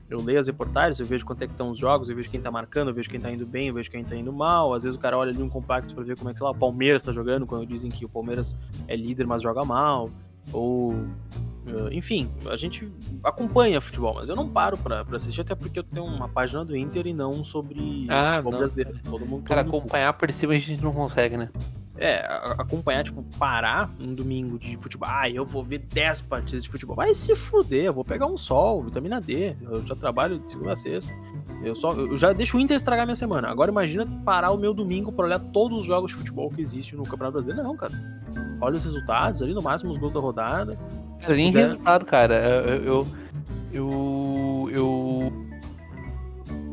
eu 0.09 0.21
leio 0.21 0.39
as 0.39 0.47
reportagens, 0.47 0.99
eu 0.99 1.05
vejo 1.05 1.25
quanto 1.25 1.41
é 1.43 1.47
que 1.47 1.53
estão 1.53 1.69
os 1.71 1.77
jogos, 1.77 2.09
eu 2.09 2.15
vejo 2.15 2.29
quem 2.29 2.41
tá 2.41 2.51
marcando, 2.51 2.89
eu 2.89 2.93
vejo 2.93 3.09
quem 3.09 3.19
tá 3.19 3.31
indo 3.31 3.45
bem, 3.45 3.69
eu 3.69 3.73
vejo 3.73 3.89
quem 3.89 4.03
tá 4.03 4.15
indo 4.15 4.33
mal. 4.33 4.73
Às 4.73 4.83
vezes 4.83 4.97
o 4.97 4.99
cara 4.99 5.17
olha 5.17 5.31
ali 5.31 5.41
um 5.41 5.47
compacto 5.49 5.95
pra 5.95 6.03
ver 6.03 6.17
como 6.17 6.29
é 6.29 6.33
que, 6.33 6.39
sei 6.39 6.45
lá, 6.45 6.51
o 6.51 6.55
Palmeiras 6.57 7.03
tá 7.03 7.13
jogando, 7.13 7.45
quando 7.45 7.65
dizem 7.65 7.89
que 7.89 8.03
o 8.03 8.09
Palmeiras 8.09 8.55
é 8.87 8.95
líder, 8.95 9.25
mas 9.25 9.41
joga 9.41 9.63
mal. 9.63 10.09
Ou... 10.51 10.95
eh, 11.69 11.89
Enfim, 11.93 12.29
a 12.49 12.55
gente 12.57 12.91
acompanha 13.23 13.79
futebol, 13.81 14.13
mas 14.15 14.29
eu 14.29 14.35
não 14.35 14.49
paro 14.49 14.77
pra, 14.77 15.03
pra 15.05 15.17
assistir, 15.17 15.41
até 15.41 15.55
porque 15.55 15.79
eu 15.79 15.83
tenho 15.83 16.05
uma 16.05 16.27
página 16.29 16.63
do 16.65 16.75
Inter 16.75 17.07
e 17.07 17.13
não 17.13 17.43
sobre 17.43 18.05
Ah, 18.09 18.31
futebol 18.33 18.51
não. 18.51 18.59
brasileiro. 18.59 18.99
Todo 19.03 19.25
mundo, 19.25 19.43
Cara, 19.43 19.63
todo 19.63 19.71
mundo 19.73 19.81
acompanhar 19.83 20.13
por 20.13 20.31
cima 20.31 20.53
a 20.53 20.59
gente 20.59 20.81
não 20.83 20.93
consegue, 20.93 21.37
né? 21.37 21.49
é, 22.01 22.25
acompanhar, 22.57 23.03
tipo, 23.03 23.21
parar 23.37 23.89
um 23.99 24.15
domingo 24.15 24.57
de 24.57 24.77
futebol. 24.77 25.09
Ah, 25.11 25.29
eu 25.29 25.45
vou 25.45 25.61
ver 25.61 25.79
10 25.79 26.21
partidas 26.21 26.63
de 26.63 26.69
futebol. 26.69 26.95
Vai 26.95 27.13
se 27.13 27.35
fuder, 27.35 27.85
eu 27.87 27.93
vou 27.93 28.05
pegar 28.05 28.25
um 28.25 28.37
sol, 28.37 28.81
vitamina 28.83 29.19
D. 29.19 29.53
Eu 29.61 29.85
já 29.85 29.95
trabalho 29.97 30.39
de 30.39 30.49
segunda 30.49 30.71
a 30.71 30.75
sexta. 30.77 31.13
Eu 31.61 31.75
só 31.75 31.91
eu 31.91 32.15
já 32.15 32.31
deixo 32.31 32.55
o 32.55 32.59
Inter 32.61 32.77
estragar 32.77 33.05
minha 33.05 33.17
semana. 33.17 33.49
Agora 33.49 33.69
imagina 33.69 34.05
parar 34.23 34.51
o 34.51 34.57
meu 34.57 34.73
domingo 34.73 35.11
pra 35.11 35.25
olhar 35.25 35.39
todos 35.39 35.79
os 35.79 35.85
jogos 35.85 36.11
de 36.11 36.17
futebol 36.17 36.49
que 36.49 36.61
existem 36.61 36.97
no 36.97 37.03
Campeonato 37.03 37.33
Brasileiro. 37.33 37.61
Não, 37.63 37.75
cara. 37.75 37.91
Olha 38.61 38.77
os 38.77 38.83
resultados 38.85 39.41
ali, 39.41 39.53
no 39.53 39.61
máximo 39.61 39.91
os 39.91 39.97
gols 39.97 40.13
da 40.13 40.21
rodada. 40.21 40.79
Se 41.19 41.35
nem 41.35 41.51
puder- 41.51 41.67
resultado, 41.67 42.05
cara. 42.05 42.35
Eu. 42.35 43.07
Eu. 43.73 44.69
Eu. 44.71 45.33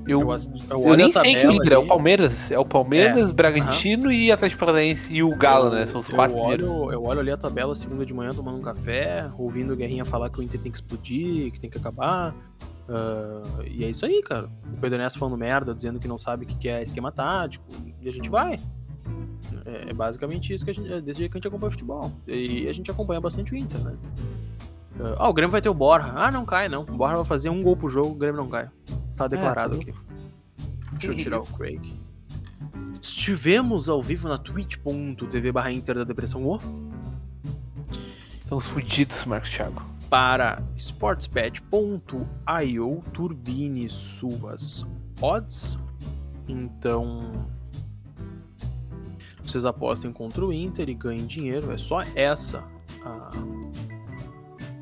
Eu, 0.09 0.21
Eu 0.21 0.31
ass- 0.31 0.47
eu 0.71 0.79
eu 0.79 0.87
olho 0.87 0.97
nem 0.99 1.11
sei 1.11 1.23
que 1.35 1.39
o 1.39 1.43
tabela 1.43 1.53
líder 1.53 1.73
é 1.73 1.79
o. 1.79 1.87
Palmeiras. 1.87 2.51
É 2.53 2.59
o 2.59 2.65
Palmeiras, 2.65 3.33
Bragantino 3.33 4.13
e 4.13 4.31
Atlético 4.31 4.61
Paranaense 4.61 5.13
e 5.13 5.21
o 5.21 5.35
Galo, 5.35 5.71
né? 5.71 5.85
São 5.87 6.01
os 6.01 6.09
quatro 6.09 6.37
eu 6.37 6.41
primeiros. 6.43 6.69
olho, 6.71 6.93
eu 6.93 7.03
olho 7.03 7.19
ali 7.21 7.31
a 7.33 7.37
tabela 7.37 7.75
segunda 7.75 8.07
de 8.07 8.15
manhã 8.15 8.33
tomando 8.33 8.57
um 8.57 8.63
café, 8.63 9.29
ouvindo 9.37 9.73
o 9.73 9.77
Guerrinha 9.77 10.05
falar 10.05 10.31
que 10.31 10.39
o 10.39 10.43
Inter 10.45 10.61
tem 10.61 10.71
que 10.71 10.79
explodir, 10.79 11.51
que 11.51 11.59
tem 11.59 11.69
que 11.69 11.77
acabar. 11.77 12.33
Ah, 12.89 13.43
e 13.69 13.85
é 13.85 13.91
isso 13.91 14.07
aí, 14.07 14.23
cara. 14.23 14.49
O 14.73 14.81
Pedro 14.81 14.95
Ernesto 14.97 15.19
falando 15.19 15.37
merda, 15.37 15.75
dizendo 15.75 15.99
que 15.99 16.07
não 16.07 16.17
sabe 16.19 16.45
o 16.45 16.47
que 16.49 16.69
é 16.69 16.81
esquema 16.85 17.11
tático. 17.11 17.65
E 18.01 18.09
a 18.09 18.13
gente 18.13 18.31
vai. 18.31 18.61
É, 19.65 19.91
é 19.91 19.93
basicamente 19.93 20.55
isso 20.55 20.65
que 20.65 20.71
a 20.71 20.75
gente. 20.75 20.87
é 20.89 21.01
jeito 21.15 21.33
que 21.33 21.37
a 21.37 21.39
gente 21.41 21.49
acompanha 21.49 21.73
futebol. 21.73 22.13
E 22.29 22.69
a 22.69 22.73
gente 22.73 22.89
acompanha 22.93 23.21
bastante 23.21 23.53
o 23.53 23.57
Inter, 23.57 23.81
né? 23.81 23.95
Ah, 25.19 25.29
o 25.29 25.33
Grêmio 25.33 25.51
vai 25.51 25.61
ter 25.61 25.69
o 25.69 25.75
Borja. 25.75 26.13
Ah, 26.15 26.31
não 26.31 26.45
cai, 26.45 26.69
não. 26.69 26.83
O 26.83 26.97
Borja 26.97 27.17
vai 27.17 27.25
fazer 27.25 27.51
um 27.51 27.63
gol 27.63 27.77
pro 27.77 27.89
jogo, 27.89 28.11
o 28.11 28.15
Grêmio 28.15 28.41
não 28.41 28.49
cai. 28.49 28.69
Tá 29.15 29.29
declarado 29.29 29.77
tá 29.77 29.83
aqui. 29.83 29.95
Deixa 30.93 31.07
eu 31.09 31.17
tirar 31.17 31.41
o 31.41 31.47
Craig. 31.47 31.93
Estivemos 33.01 33.89
ao 33.89 34.03
vivo 34.03 34.29
na 34.29 34.39
twitch.tv 34.39 35.53
barra 35.53 35.71
Inter 35.71 35.97
da 35.97 36.05
Depressão 36.05 36.45
O 36.45 36.59
São 38.41 38.59
os 38.59 38.67
fudidos, 38.67 39.25
Marcos 39.25 39.51
Thiago. 39.51 39.83
para 40.09 40.63
sportsbet.io 40.77 43.03
turbine 43.13 43.89
suas 43.89 44.87
odds. 45.21 45.79
Então, 46.49 47.33
vocês 49.43 49.65
apostem 49.65 50.13
contra 50.13 50.45
o 50.45 50.53
Inter 50.53 50.89
e 50.89 50.95
ganhem 50.95 51.27
dinheiro. 51.27 51.73
É 51.73 51.79
só 51.79 52.01
essa 52.15 52.63
a, 53.05 53.31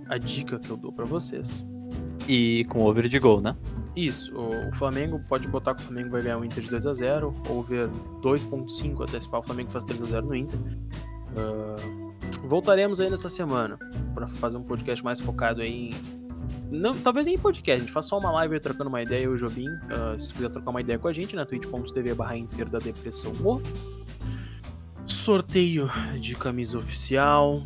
a 0.09 0.19
dica 0.19 0.59
que 0.59 0.71
eu 0.71 0.77
dou 0.77 0.93
para 0.93 1.05
vocês. 1.05 1.65
E 2.29 2.65
com 2.71 2.85
over 2.85 3.09
de 3.09 3.19
gol, 3.19 3.41
né? 3.41 3.57
Isso, 3.97 4.33
o 4.37 4.75
Flamengo 4.75 5.21
pode 5.29 5.47
botar 5.47 5.75
que 5.75 5.83
o 5.83 5.85
Flamengo 5.85 6.11
vai 6.11 6.23
ganhar 6.23 6.39
o 6.39 6.45
Inter 6.45 6.65
de 6.65 6.71
2 6.71 6.87
a 6.87 6.95
0 6.95 7.35
over 7.49 7.89
2.5 8.23 9.09
até 9.09 9.21
pau, 9.29 9.41
o 9.41 9.43
Flamengo 9.45 9.71
faz 9.71 9.85
3 9.85 10.03
a 10.03 10.07
0 10.07 10.27
no 10.27 10.35
Inter. 10.35 10.59
Ah, 11.37 11.77
voltaremos 12.43 13.01
aí 13.01 13.09
nessa 13.09 13.29
semana 13.29 13.79
para 14.13 14.27
fazer 14.27 14.57
um 14.57 14.65
podcast 14.65 15.05
mais 15.05 15.21
focado 15.21 15.63
aí 15.63 15.91
em 15.91 16.25
não, 16.71 16.99
talvez 16.99 17.27
nem 17.27 17.37
em 17.37 17.39
podcast, 17.39 17.81
a 17.81 17.85
gente 17.85 17.93
faz 17.93 18.07
só 18.07 18.19
uma 18.19 18.33
live 18.33 18.59
trocando 18.59 18.89
uma 18.89 19.01
ideia, 19.01 19.25
eu 19.25 19.33
e 19.33 19.35
o 19.35 19.39
Jobim. 19.39 19.69
Ah, 19.89 20.17
se 20.19 20.29
tu 20.29 20.35
quiser 20.35 20.49
trocar 20.51 20.71
uma 20.71 20.81
ideia 20.81 20.99
com 20.99 21.07
a 21.07 21.13
gente, 21.13 21.37
na 21.37 21.45
twitch.tv 21.45 22.15
barra 22.15 22.37
Inter 22.37 22.69
da 22.69 22.79
Depressão. 22.79 23.33
Sorteio 25.07 25.89
de 26.21 26.35
camisa 26.35 26.79
oficial. 26.79 27.63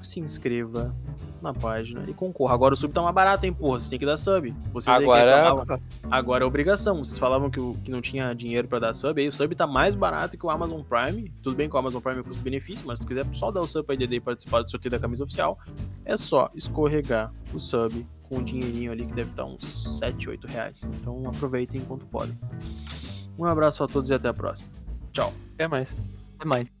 Se 0.00 0.18
inscreva 0.18 0.94
na 1.42 1.52
página 1.54 2.04
e 2.08 2.14
concorra. 2.14 2.54
Agora 2.54 2.74
o 2.74 2.76
sub 2.76 2.92
tá 2.92 3.00
mais 3.02 3.14
barato, 3.14 3.44
hein, 3.46 3.52
porra. 3.52 3.80
Você 3.80 3.90
tem 3.90 3.98
que 3.98 4.06
dar 4.06 4.16
sub. 4.16 4.54
Vocês. 4.72 4.96
Agora. 4.96 5.80
Agora 6.10 6.44
é 6.44 6.46
obrigação. 6.46 6.98
Vocês 7.04 7.18
falavam 7.18 7.50
que, 7.50 7.60
o- 7.60 7.74
que 7.84 7.90
não 7.90 8.00
tinha 8.00 8.32
dinheiro 8.34 8.66
pra 8.68 8.78
dar 8.78 8.94
sub, 8.94 9.20
aí 9.20 9.28
o 9.28 9.32
sub 9.32 9.54
tá 9.54 9.66
mais 9.66 9.94
barato 9.94 10.36
que 10.38 10.44
o 10.46 10.50
Amazon 10.50 10.80
Prime. 10.82 11.30
Tudo 11.42 11.56
bem 11.56 11.68
que 11.68 11.74
o 11.74 11.78
Amazon 11.78 12.00
Prime 12.00 12.20
é 12.20 12.22
custo-benefício, 12.22 12.86
mas 12.86 12.98
se 12.98 13.04
tu 13.04 13.08
quiser 13.08 13.26
só 13.32 13.50
dar 13.50 13.60
o 13.60 13.66
sub 13.66 13.84
pra 13.84 13.94
IDD 13.94 14.16
e 14.16 14.20
participar 14.20 14.62
do 14.62 14.70
sorteio 14.70 14.90
da 14.92 14.98
camisa 14.98 15.24
oficial, 15.24 15.58
é 16.04 16.16
só 16.16 16.50
escorregar 16.54 17.32
o 17.54 17.58
sub 17.60 18.06
com 18.28 18.38
um 18.38 18.42
dinheirinho 18.44 18.92
ali 18.92 19.06
que 19.06 19.12
deve 19.14 19.30
estar 19.30 19.44
uns 19.44 19.98
7, 19.98 20.28
8 20.28 20.46
reais. 20.46 20.88
Então 21.00 21.26
aproveitem 21.26 21.80
enquanto 21.80 22.04
podem. 22.06 22.38
Um 23.38 23.44
abraço 23.44 23.82
a 23.84 23.86
todos 23.88 24.10
e 24.10 24.14
até 24.14 24.28
a 24.28 24.34
próxima. 24.34 24.68
Tchau. 25.12 25.32
Até 25.54 25.66
mais. 25.68 25.96
Até 26.38 26.46
mais. 26.48 26.77